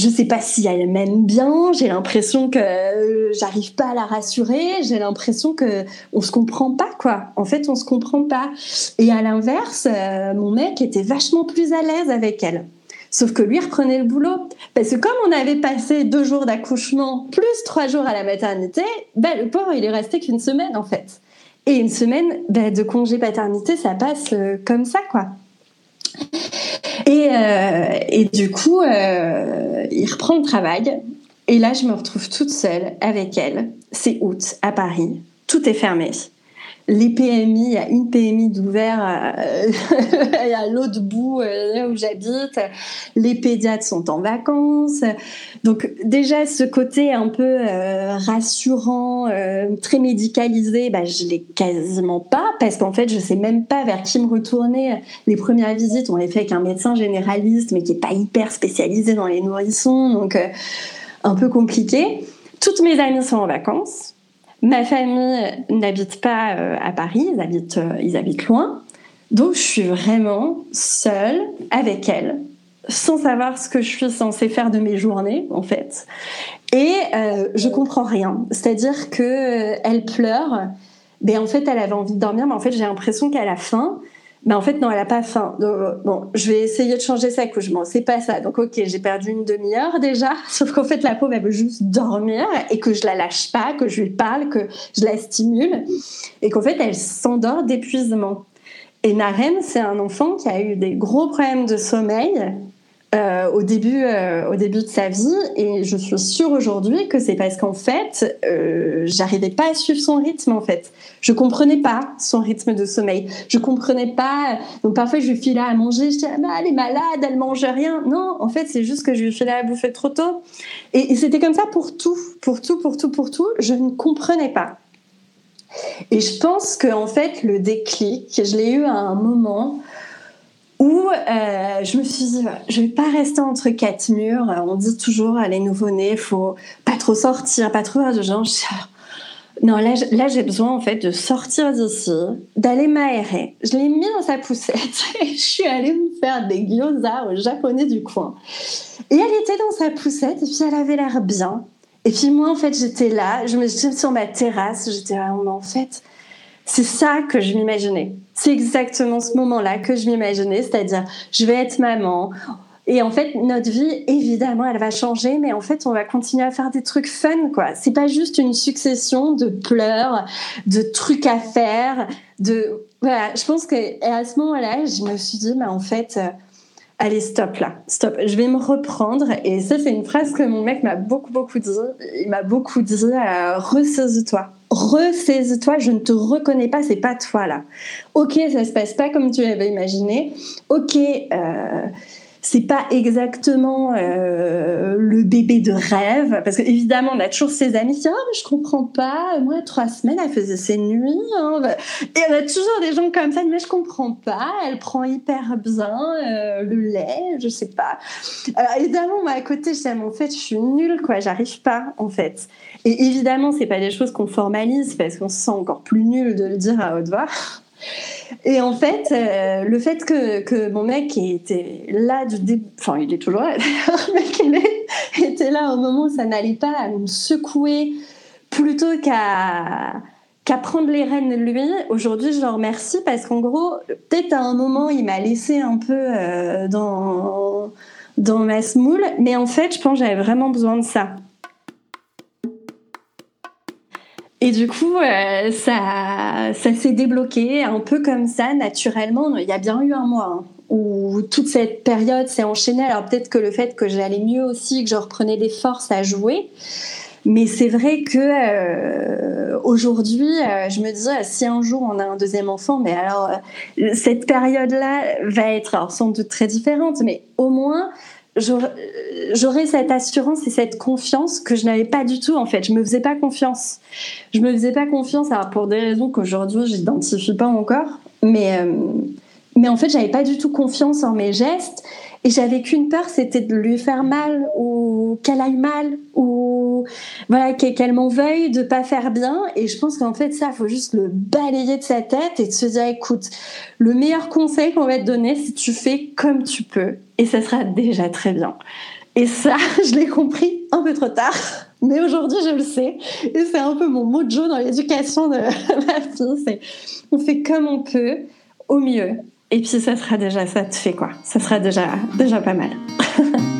sais 0.00 0.26
pas 0.26 0.40
si 0.40 0.66
elle 0.66 0.88
m'aime 0.88 1.24
bien, 1.24 1.72
j'ai 1.72 1.88
l'impression 1.88 2.50
que 2.50 2.58
euh, 2.58 3.32
j'arrive 3.32 3.74
pas 3.74 3.88
à 3.88 3.94
la 3.94 4.04
rassurer, 4.04 4.82
j'ai 4.82 4.98
l'impression 4.98 5.54
que 5.54 5.84
on 6.12 6.20
se 6.20 6.30
comprend 6.30 6.72
pas 6.72 6.90
quoi. 6.98 7.28
En 7.36 7.44
fait, 7.44 7.68
on 7.68 7.74
se 7.74 7.84
comprend 7.84 8.24
pas. 8.24 8.50
Et 8.98 9.10
à 9.10 9.22
l'inverse, 9.22 9.88
euh, 9.90 10.34
mon 10.34 10.50
mec 10.50 10.82
était 10.82 11.02
vachement 11.02 11.44
plus 11.44 11.72
à 11.72 11.82
l'aise 11.82 12.10
avec 12.10 12.42
elle. 12.42 12.66
Sauf 13.10 13.32
que 13.32 13.42
lui 13.42 13.58
reprenait 13.58 13.98
le 13.98 14.04
boulot. 14.04 14.48
Parce 14.74 14.90
que 14.90 14.96
comme 14.96 15.16
on 15.26 15.32
avait 15.32 15.56
passé 15.56 16.04
deux 16.04 16.24
jours 16.24 16.44
d'accouchement 16.44 17.26
plus 17.32 17.44
trois 17.64 17.86
jours 17.86 18.06
à 18.06 18.12
la 18.12 18.24
maternité, 18.24 18.82
ben, 19.14 19.38
le 19.38 19.48
pauvre, 19.48 19.72
il 19.72 19.84
est 19.84 19.90
resté 19.90 20.20
qu'une 20.20 20.40
semaine 20.40 20.76
en 20.76 20.82
fait. 20.82 21.22
Et 21.64 21.76
une 21.76 21.88
semaine 21.88 22.40
ben, 22.50 22.72
de 22.72 22.82
congé 22.82 23.16
paternité, 23.18 23.76
ça 23.76 23.94
passe 23.94 24.32
euh, 24.34 24.58
comme 24.64 24.84
ça 24.84 24.98
quoi. 25.10 25.28
Et, 27.06 27.28
euh, 27.30 27.98
et 28.08 28.24
du 28.24 28.50
coup, 28.50 28.80
euh, 28.80 29.86
il 29.90 30.10
reprend 30.10 30.36
le 30.36 30.42
travail. 30.42 31.00
Et 31.48 31.58
là, 31.58 31.72
je 31.72 31.86
me 31.86 31.92
retrouve 31.92 32.28
toute 32.28 32.50
seule 32.50 32.96
avec 33.00 33.38
elle. 33.38 33.70
C'est 33.92 34.18
août 34.20 34.56
à 34.62 34.72
Paris. 34.72 35.20
Tout 35.46 35.68
est 35.68 35.74
fermé 35.74 36.10
les 36.88 37.10
PMI, 37.10 37.64
il 37.66 37.72
y 37.72 37.76
a 37.76 37.88
une 37.88 38.10
PMI 38.10 38.50
d'ouvert 38.50 39.00
euh, 39.02 39.72
à 40.56 40.68
l'autre 40.68 41.00
bout 41.00 41.40
euh, 41.40 41.88
où 41.90 41.96
j'habite. 41.96 42.60
Les 43.16 43.34
pédiatres 43.34 43.84
sont 43.84 44.08
en 44.08 44.20
vacances. 44.20 45.02
Donc 45.64 45.90
déjà 46.04 46.46
ce 46.46 46.62
côté 46.62 47.12
un 47.12 47.28
peu 47.28 47.42
euh, 47.42 48.16
rassurant, 48.18 49.28
très 49.82 49.98
médicalisé, 49.98 50.90
bah, 50.90 51.04
je 51.04 51.24
l'ai 51.24 51.42
quasiment 51.42 52.20
pas 52.20 52.54
parce 52.60 52.76
qu'en 52.76 52.92
fait 52.92 53.08
je 53.08 53.18
sais 53.18 53.36
même 53.36 53.66
pas 53.66 53.84
vers 53.84 54.02
qui 54.02 54.20
me 54.20 54.26
retourner. 54.26 55.02
Les 55.26 55.36
premières 55.36 55.74
visites 55.74 56.08
on 56.10 56.16
les 56.16 56.28
fait 56.28 56.40
avec 56.40 56.52
un 56.52 56.60
médecin 56.60 56.94
généraliste 56.94 57.72
mais 57.72 57.82
qui 57.82 57.92
est 57.92 58.00
pas 58.00 58.12
hyper 58.12 58.52
spécialisé 58.52 59.14
dans 59.14 59.26
les 59.26 59.40
nourrissons, 59.40 60.10
donc 60.10 60.38
un 61.24 61.34
peu 61.34 61.48
compliqué. 61.48 62.24
Toutes 62.60 62.80
mes 62.80 62.98
amies 63.00 63.24
sont 63.24 63.36
en 63.36 63.46
vacances. 63.46 64.15
Ma 64.62 64.84
famille 64.84 65.64
n'habite 65.70 66.20
pas 66.20 66.54
euh, 66.56 66.76
à 66.82 66.92
Paris, 66.92 67.28
ils 67.32 67.40
habitent, 67.40 67.78
euh, 67.78 67.98
ils 68.00 68.16
habitent 68.16 68.46
loin. 68.46 68.82
Donc 69.30 69.54
je 69.54 69.60
suis 69.60 69.82
vraiment 69.82 70.64
seule 70.72 71.40
avec 71.70 72.08
elle, 72.08 72.40
sans 72.88 73.18
savoir 73.18 73.58
ce 73.58 73.68
que 73.68 73.82
je 73.82 73.88
suis 73.88 74.10
censée 74.10 74.48
faire 74.48 74.70
de 74.70 74.78
mes 74.78 74.96
journées 74.96 75.46
en 75.50 75.62
fait. 75.62 76.06
Et 76.72 76.94
euh, 77.14 77.48
je 77.54 77.68
comprends 77.68 78.04
rien. 78.04 78.44
C'est-à-dire 78.50 79.10
que 79.10 79.22
euh, 79.22 79.78
elle 79.84 80.04
pleure. 80.04 80.68
Ben 81.22 81.38
en 81.38 81.46
fait 81.46 81.66
elle 81.66 81.78
avait 81.78 81.92
envie 81.92 82.14
de 82.14 82.20
dormir, 82.20 82.46
mais 82.46 82.54
en 82.54 82.60
fait 82.60 82.72
j'ai 82.72 82.84
l'impression 82.84 83.30
qu'elle 83.30 83.48
a 83.48 83.56
faim 83.56 84.00
mais 84.46 84.54
en 84.54 84.60
fait, 84.60 84.74
non, 84.74 84.92
elle 84.92 84.98
a 84.98 85.04
pas 85.04 85.22
faim. 85.22 85.56
bon, 85.58 86.30
je 86.34 86.52
vais 86.52 86.60
essayer 86.60 86.94
de 86.94 87.00
changer 87.00 87.30
sa 87.30 87.48
couche. 87.48 87.70
Bon, 87.70 87.84
c'est 87.84 88.02
pas 88.02 88.20
ça. 88.20 88.38
Donc, 88.38 88.58
ok, 88.60 88.80
j'ai 88.84 88.98
perdu 89.00 89.30
une 89.30 89.44
demi-heure 89.44 89.98
déjà. 89.98 90.34
Sauf 90.48 90.70
qu'en 90.70 90.84
fait, 90.84 91.02
la 91.02 91.16
pauvre, 91.16 91.32
elle 91.32 91.42
veut 91.42 91.50
juste 91.50 91.82
dormir 91.82 92.46
et 92.70 92.78
que 92.78 92.94
je 92.94 93.04
la 93.04 93.16
lâche 93.16 93.50
pas, 93.50 93.72
que 93.72 93.88
je 93.88 94.02
lui 94.02 94.10
parle, 94.10 94.48
que 94.48 94.68
je 94.96 95.04
la 95.04 95.16
stimule. 95.16 95.84
Et 96.42 96.50
qu'en 96.50 96.62
fait, 96.62 96.76
elle 96.78 96.94
s'endort 96.94 97.64
d'épuisement. 97.64 98.44
Et 99.02 99.14
Naren, 99.14 99.54
c'est 99.62 99.80
un 99.80 99.98
enfant 99.98 100.36
qui 100.36 100.48
a 100.48 100.60
eu 100.60 100.76
des 100.76 100.94
gros 100.94 101.26
problèmes 101.26 101.66
de 101.66 101.76
sommeil 101.76 102.54
euh, 103.14 103.48
au, 103.52 103.62
début, 103.62 104.02
euh, 104.02 104.50
au 104.50 104.56
début 104.56 104.82
de 104.82 104.88
sa 104.88 105.08
vie. 105.08 105.36
Et 105.54 105.84
je 105.84 105.96
suis 105.96 106.18
sûre 106.18 106.50
aujourd'hui 106.50 107.06
que 107.08 107.20
c'est 107.20 107.36
parce 107.36 107.56
qu'en 107.56 107.72
fait, 107.72 108.36
euh, 108.44 109.04
j'arrivais 109.06 109.50
pas 109.50 109.70
à 109.70 109.74
suivre 109.74 110.00
son 110.00 110.16
rythme, 110.16 110.52
en 110.52 110.60
fait. 110.60 110.92
Je 111.20 111.32
comprenais 111.32 111.76
pas 111.76 112.00
son 112.18 112.40
rythme 112.40 112.74
de 112.74 112.84
sommeil. 112.84 113.28
Je 113.48 113.58
comprenais 113.58 114.08
pas. 114.08 114.58
Donc 114.82 114.94
parfois, 114.94 115.20
je 115.20 115.28
lui 115.30 115.36
filais 115.36 115.60
à 115.60 115.72
manger. 115.74 116.10
Je 116.10 116.16
disais, 116.16 116.26
ah, 116.26 116.56
elle 116.60 116.66
est 116.66 116.72
malade, 116.72 117.20
elle 117.22 117.38
mange 117.38 117.64
rien. 117.64 118.02
Non, 118.06 118.36
en 118.40 118.48
fait, 118.48 118.66
c'est 118.66 118.82
juste 118.82 119.06
que 119.06 119.14
je 119.14 119.22
lui 119.22 119.32
filais 119.32 119.52
à 119.52 119.62
bouffer 119.62 119.92
trop 119.92 120.08
tôt. 120.08 120.42
Et, 120.92 121.12
et 121.12 121.16
c'était 121.16 121.38
comme 121.38 121.54
ça 121.54 121.64
pour 121.70 121.96
tout, 121.96 122.18
pour 122.42 122.60
tout, 122.60 122.78
pour 122.80 122.96
tout, 122.96 123.10
pour 123.10 123.30
tout. 123.30 123.48
Je 123.60 123.74
ne 123.74 123.90
comprenais 123.90 124.52
pas. 124.52 124.78
Et 126.10 126.20
je 126.20 126.38
pense 126.38 126.76
que 126.76 126.92
en 126.92 127.06
fait, 127.06 127.42
le 127.42 127.60
déclic, 127.60 128.40
je 128.44 128.56
l'ai 128.56 128.72
eu 128.72 128.84
à 128.84 128.94
un 128.94 129.14
moment 129.14 129.80
où 130.78 131.08
euh, 131.08 131.84
je 131.84 131.98
me 131.98 132.04
suis 132.04 132.24
dit, 132.24 132.44
je 132.68 132.80
vais 132.82 132.88
pas 132.88 133.10
rester 133.10 133.40
entre 133.40 133.70
quatre 133.70 134.08
murs. 134.10 134.46
On 134.66 134.74
dit 134.74 134.96
toujours, 134.96 135.36
à 135.36 135.48
les 135.48 135.60
nouveau-nés, 135.60 136.16
faut 136.16 136.56
pas 136.84 136.96
trop 136.98 137.14
sortir, 137.14 137.72
pas 137.72 137.82
trop 137.82 138.00
de 138.12 138.22
gens. 138.22 138.42
Non, 139.62 139.78
là, 139.78 140.28
j'ai 140.28 140.42
besoin 140.42 140.70
en 140.70 140.80
fait 140.80 140.96
de 140.96 141.10
sortir 141.10 141.72
d'ici, 141.72 142.10
d'aller 142.56 142.88
m'aérer. 142.88 143.56
Je 143.62 143.72
l'ai 143.72 143.88
mis 143.88 144.06
dans 144.18 144.22
sa 144.22 144.36
poussette 144.36 144.76
et 145.22 145.28
je 145.28 145.40
suis 145.40 145.66
allée 145.66 145.94
me 145.94 146.10
faire 146.20 146.46
des 146.46 146.66
gyoza 146.66 147.26
au 147.30 147.36
japonais 147.36 147.86
du 147.86 148.02
coin. 148.02 148.34
Et 149.10 149.14
elle 149.14 149.42
était 149.42 149.56
dans 149.56 149.70
sa 149.78 149.90
poussette 149.90 150.42
et 150.42 150.46
puis 150.46 150.58
elle 150.66 150.74
avait 150.74 150.96
l'air 150.96 151.22
bien. 151.22 151.64
Et 152.04 152.10
puis 152.10 152.30
moi, 152.30 152.50
en 152.50 152.54
fait, 152.54 152.78
j'étais 152.78 153.08
là, 153.08 153.46
je 153.46 153.56
me 153.56 153.66
suis 153.66 153.92
sur 153.94 154.10
ma 154.12 154.26
terrasse, 154.26 154.90
j'étais 154.90 155.16
là, 155.16 155.34
en 155.34 155.60
fait, 155.60 156.02
c'est 156.64 156.84
ça 156.84 157.22
que 157.22 157.40
je 157.40 157.54
m'imaginais. 157.54 158.14
C'est 158.36 158.52
exactement 158.52 159.18
ce 159.18 159.34
moment-là 159.36 159.78
que 159.78 159.96
je 159.96 160.08
m'imaginais, 160.10 160.62
c'est-à-dire, 160.62 161.04
je 161.32 161.46
vais 161.46 161.54
être 161.54 161.78
maman. 161.78 162.30
Et 162.86 163.02
en 163.02 163.10
fait, 163.10 163.34
notre 163.34 163.70
vie, 163.70 164.04
évidemment, 164.06 164.64
elle 164.66 164.78
va 164.78 164.90
changer, 164.90 165.38
mais 165.38 165.52
en 165.52 165.62
fait, 165.62 165.86
on 165.86 165.92
va 165.92 166.04
continuer 166.04 166.44
à 166.44 166.50
faire 166.50 166.70
des 166.70 166.82
trucs 166.82 167.08
fun, 167.08 167.50
quoi. 167.52 167.74
C'est 167.74 167.92
pas 167.92 168.06
juste 168.06 168.38
une 168.38 168.52
succession 168.52 169.32
de 169.32 169.48
pleurs, 169.48 170.26
de 170.66 170.82
trucs 170.82 171.26
à 171.26 171.38
faire, 171.38 172.06
de 172.38 172.84
voilà. 173.00 173.34
Je 173.34 173.44
pense 173.44 173.66
que 173.66 174.04
à 174.04 174.24
ce 174.24 174.38
moment-là, 174.38 174.84
je 174.84 175.02
me 175.02 175.16
suis 175.16 175.38
dit, 175.38 175.54
mais 175.56 175.64
en 175.64 175.80
fait, 175.80 176.16
euh, 176.18 176.28
allez, 176.98 177.20
stop 177.20 177.56
là, 177.56 177.76
stop, 177.88 178.16
je 178.24 178.36
vais 178.36 178.48
me 178.48 178.58
reprendre. 178.58 179.26
Et 179.44 179.60
ça, 179.60 179.78
c'est 179.78 179.90
une 179.90 180.04
phrase 180.04 180.32
que 180.32 180.42
mon 180.42 180.62
mec 180.62 180.82
m'a 180.82 180.94
beaucoup, 180.94 181.32
beaucoup 181.32 181.58
dit. 181.58 181.70
Il 182.22 182.28
m'a 182.28 182.42
beaucoup 182.42 182.82
dit, 182.82 183.04
euh, 183.04 183.58
ressaisis-toi. 183.58 184.52
Ressaisis-toi, 184.70 185.78
je 185.78 185.92
ne 185.92 186.00
te 186.00 186.12
reconnais 186.12 186.68
pas, 186.68 186.82
c'est 186.82 186.96
pas 186.96 187.14
toi 187.14 187.46
là. 187.46 187.62
Ok, 188.14 188.38
ça 188.52 188.64
se 188.64 188.72
passe 188.72 188.94
pas 188.94 189.10
comme 189.10 189.30
tu 189.30 189.42
l'avais 189.42 189.68
imaginé. 189.68 190.32
Ok, 190.68 190.96
euh, 190.96 191.86
c'est 192.48 192.60
pas 192.60 192.86
exactement 192.92 193.92
euh, 193.96 194.94
le 194.96 195.24
bébé 195.24 195.58
de 195.58 195.72
rêve 195.72 196.42
parce 196.44 196.58
qu'évidemment 196.58 197.10
on 197.12 197.18
a 197.18 197.28
toujours 197.28 197.50
ses 197.50 197.74
amis 197.74 197.94
qui 197.94 198.02
disent 198.02 198.06
ah 198.06 198.24
mais 198.28 198.38
je 198.38 198.44
comprends 198.44 198.84
pas 198.84 199.40
moi 199.40 199.62
trois 199.62 199.88
semaines 199.88 200.18
elle 200.22 200.30
faisait 200.30 200.56
ses 200.56 200.76
nuits 200.76 201.18
hein. 201.40 201.60
et 202.14 202.20
on 202.30 202.34
a 202.34 202.42
toujours 202.42 202.80
des 202.80 202.92
gens 202.92 203.10
comme 203.10 203.32
ça 203.32 203.42
mais 203.42 203.58
je 203.58 203.66
comprends 203.66 204.12
pas 204.12 204.52
elle 204.64 204.78
prend 204.78 205.02
hyper 205.02 205.56
bien 205.56 205.98
euh, 206.24 206.62
le 206.62 206.76
lait 206.76 207.36
je 207.40 207.48
sais 207.48 207.70
pas. 207.70 207.98
Alors 208.54 208.76
évidemment 208.78 209.22
moi 209.22 209.32
à 209.32 209.40
côté 209.40 209.74
je 209.74 209.80
dis 209.80 209.88
en 209.88 210.12
fait 210.12 210.28
je 210.28 210.38
suis 210.38 210.60
nulle 210.60 211.02
quoi 211.02 211.18
j'arrive 211.18 211.60
pas 211.62 211.94
en 211.98 212.08
fait. 212.08 212.46
Et 212.84 213.06
évidemment 213.06 213.50
c'est 213.50 213.66
pas 213.66 213.80
des 213.80 213.90
choses 213.90 214.12
qu'on 214.12 214.28
formalise 214.28 214.94
parce 214.94 215.16
qu'on 215.16 215.28
se 215.28 215.36
sent 215.36 215.50
encore 215.50 215.80
plus 215.80 216.04
nul 216.04 216.36
de 216.36 216.44
le 216.44 216.58
dire 216.58 216.80
à 216.80 216.96
haute 216.96 217.08
voix 217.08 217.26
et 218.44 218.60
en 218.60 218.72
fait, 218.72 219.08
euh, 219.12 219.64
le 219.64 219.78
fait 219.78 220.04
que, 220.04 220.40
que, 220.40 220.70
mon 220.70 220.82
mec 220.82 221.16
était 221.16 221.86
là 221.88 222.24
du 222.24 222.38
début, 222.38 222.66
enfin 222.78 222.98
il 222.98 223.12
est 223.12 223.18
toujours 223.18 223.42
là 223.42 223.56
mais 224.14 224.22
qu'il 224.22 225.24
était 225.24 225.50
là 225.50 225.72
au 225.72 225.76
moment 225.76 226.04
où 226.04 226.08
ça 226.08 226.24
n'allait 226.24 226.54
pas 226.54 226.72
à 226.78 226.88
me 226.88 227.06
secouer 227.06 227.92
plutôt 228.50 228.98
qu'à 229.02 229.94
qu'à 230.44 230.58
prendre 230.58 230.88
les 230.88 231.04
rênes 231.04 231.34
lui. 231.34 231.60
Aujourd'hui, 231.88 232.32
je 232.32 232.40
le 232.40 232.46
remercie 232.46 232.98
parce 233.04 233.26
qu'en 233.26 233.40
gros, 233.40 233.74
peut-être 233.88 234.32
à 234.32 234.40
un 234.40 234.54
moment, 234.54 234.90
il 234.90 235.04
m'a 235.04 235.18
laissé 235.18 235.60
un 235.60 235.78
peu 235.78 235.92
euh, 235.92 236.68
dans 236.68 237.72
dans 238.16 238.38
ma 238.38 238.62
smoule, 238.62 239.04
mais 239.18 239.36
en 239.36 239.46
fait, 239.46 239.74
je 239.74 239.80
pense 239.80 239.98
que 239.98 240.04
j'avais 240.04 240.22
vraiment 240.22 240.48
besoin 240.48 240.76
de 240.76 240.84
ça. 240.84 241.16
Et 244.46 244.52
du 244.52 244.68
coup, 244.68 244.96
euh, 244.96 245.50
ça, 245.50 246.52
ça 246.54 246.72
s'est 246.72 246.92
débloqué 246.92 247.64
un 247.64 247.80
peu 247.80 248.00
comme 248.00 248.28
ça, 248.28 248.54
naturellement. 248.54 249.36
Il 249.36 249.48
y 249.48 249.50
a 249.50 249.58
bien 249.58 249.80
eu 249.80 249.92
un 249.92 250.06
mois 250.06 250.38
hein, 250.38 250.44
où 250.68 251.20
toute 251.22 251.48
cette 251.48 251.82
période 251.82 252.28
s'est 252.28 252.44
enchaînée. 252.44 252.84
Alors 252.84 253.06
peut-être 253.06 253.28
que 253.28 253.38
le 253.38 253.50
fait 253.50 253.74
que 253.74 253.88
j'allais 253.88 254.20
mieux 254.20 254.44
aussi, 254.44 254.84
que 254.84 254.90
je 254.90 254.94
reprenais 254.94 255.36
des 255.36 255.48
forces 255.48 255.90
à 255.90 256.04
jouer. 256.04 256.48
Mais 257.24 257.48
c'est 257.48 257.66
vrai 257.66 258.04
que 258.04 258.18
euh, 258.20 259.58
aujourd'hui, 259.64 260.30
euh, 260.48 260.70
je 260.70 260.80
me 260.80 260.92
dis, 260.92 261.08
si 261.24 261.44
un 261.44 261.60
jour 261.60 261.82
on 261.82 261.98
a 261.98 262.04
un 262.04 262.14
deuxième 262.14 262.48
enfant, 262.48 262.78
mais 262.78 262.92
alors 262.92 263.28
cette 263.94 264.28
période-là 264.28 265.16
va 265.24 265.54
être 265.54 265.90
sans 265.90 266.10
doute 266.10 266.28
très 266.28 266.46
différente, 266.46 266.98
mais 267.02 267.22
au 267.36 267.50
moins 267.50 267.90
j'aurais 268.36 269.66
cette 269.66 269.90
assurance 269.90 270.46
et 270.46 270.50
cette 270.50 270.78
confiance 270.78 271.40
que 271.40 271.56
je 271.56 271.64
n'avais 271.64 271.84
pas 271.84 272.04
du 272.04 272.20
tout 272.20 272.36
en 272.36 272.46
fait. 272.46 272.64
Je 272.64 272.72
me 272.72 272.82
faisais 272.82 273.00
pas 273.00 273.14
confiance. 273.14 273.80
Je 274.34 274.40
me 274.40 274.52
faisais 274.52 274.72
pas 274.72 274.86
confiance 274.86 275.32
alors 275.32 275.50
pour 275.50 275.66
des 275.66 275.80
raisons 275.80 276.10
qu'aujourd'hui 276.10 276.66
j'identifie 276.66 277.34
pas 277.34 277.46
encore, 277.46 278.00
mais 278.22 278.58
euh, 278.60 278.72
mais 279.56 279.68
en 279.68 279.76
fait 279.76 279.88
j'avais 279.88 280.08
pas 280.08 280.22
du 280.22 280.38
tout 280.38 280.50
confiance 280.50 281.02
en 281.02 281.12
mes 281.12 281.32
gestes 281.32 281.82
et 282.26 282.30
j'avais 282.30 282.60
qu'une 282.60 282.88
peur, 282.88 283.08
c'était 283.08 283.40
de 283.40 283.54
lui 283.54 283.78
faire 283.78 284.02
mal 284.02 284.48
ou 284.56 285.16
qu'elle 285.22 285.40
aille 285.40 285.54
mal 285.54 285.96
ou 286.16 286.84
voilà 287.28 287.52
qu'elle 287.52 287.92
m'en 287.92 288.08
veuille 288.08 288.50
de 288.50 288.64
pas 288.64 288.82
faire 288.82 289.12
bien. 289.12 289.44
Et 289.54 289.68
je 289.68 289.78
pense 289.78 289.96
qu'en 289.96 290.12
fait 290.12 290.32
ça, 290.32 290.50
faut 290.50 290.66
juste 290.66 290.92
le 290.94 291.06
balayer 291.06 291.76
de 291.76 291.84
sa 291.84 292.02
tête 292.02 292.40
et 292.40 292.48
de 292.48 292.50
se 292.50 292.66
dire 292.66 292.82
écoute, 292.82 293.30
le 293.78 293.94
meilleur 293.94 294.28
conseil 294.28 294.74
qu'on 294.74 294.86
va 294.86 294.98
te 294.98 295.04
donner, 295.04 295.36
c'est 295.36 295.52
tu 295.52 295.72
fais 295.72 296.10
comme 296.16 296.42
tu 296.42 296.64
peux 296.64 296.96
et 297.16 297.26
ça 297.26 297.40
sera 297.42 297.62
déjà 297.62 298.08
très 298.08 298.32
bien. 298.32 298.56
Et 299.14 299.26
ça, 299.26 299.56
je 299.88 299.94
l'ai 299.94 300.08
compris 300.08 300.62
un 300.72 300.82
peu 300.82 300.94
trop 300.94 301.10
tard, 301.10 301.32
mais 301.80 302.00
aujourd'hui 302.00 302.38
je 302.44 302.56
le 302.56 302.64
sais. 302.64 302.98
Et 303.22 303.44
c'est 303.44 303.58
un 303.58 303.76
peu 303.76 303.86
mon 303.86 304.02
mojo 304.02 304.48
dans 304.48 304.58
l'éducation 304.58 305.28
de 305.28 305.36
ma 305.86 306.00
fille. 306.00 306.42
C'est 306.44 306.58
on 307.12 307.20
fait 307.20 307.42
comme 307.42 307.68
on 307.68 307.84
peut, 307.84 308.16
au 308.66 308.80
mieux. 308.80 309.20
Et 309.50 309.58
puis 309.58 309.66
ça 309.66 309.96
sera 309.96 310.16
déjà, 310.16 310.46
ça 310.46 310.64
te 310.64 310.74
fait 310.74 310.92
quoi? 310.92 311.10
Ça 311.22 311.38
sera 311.38 311.60
déjà, 311.60 311.88
déjà 312.16 312.40
pas 312.40 312.54
mal. 312.54 312.70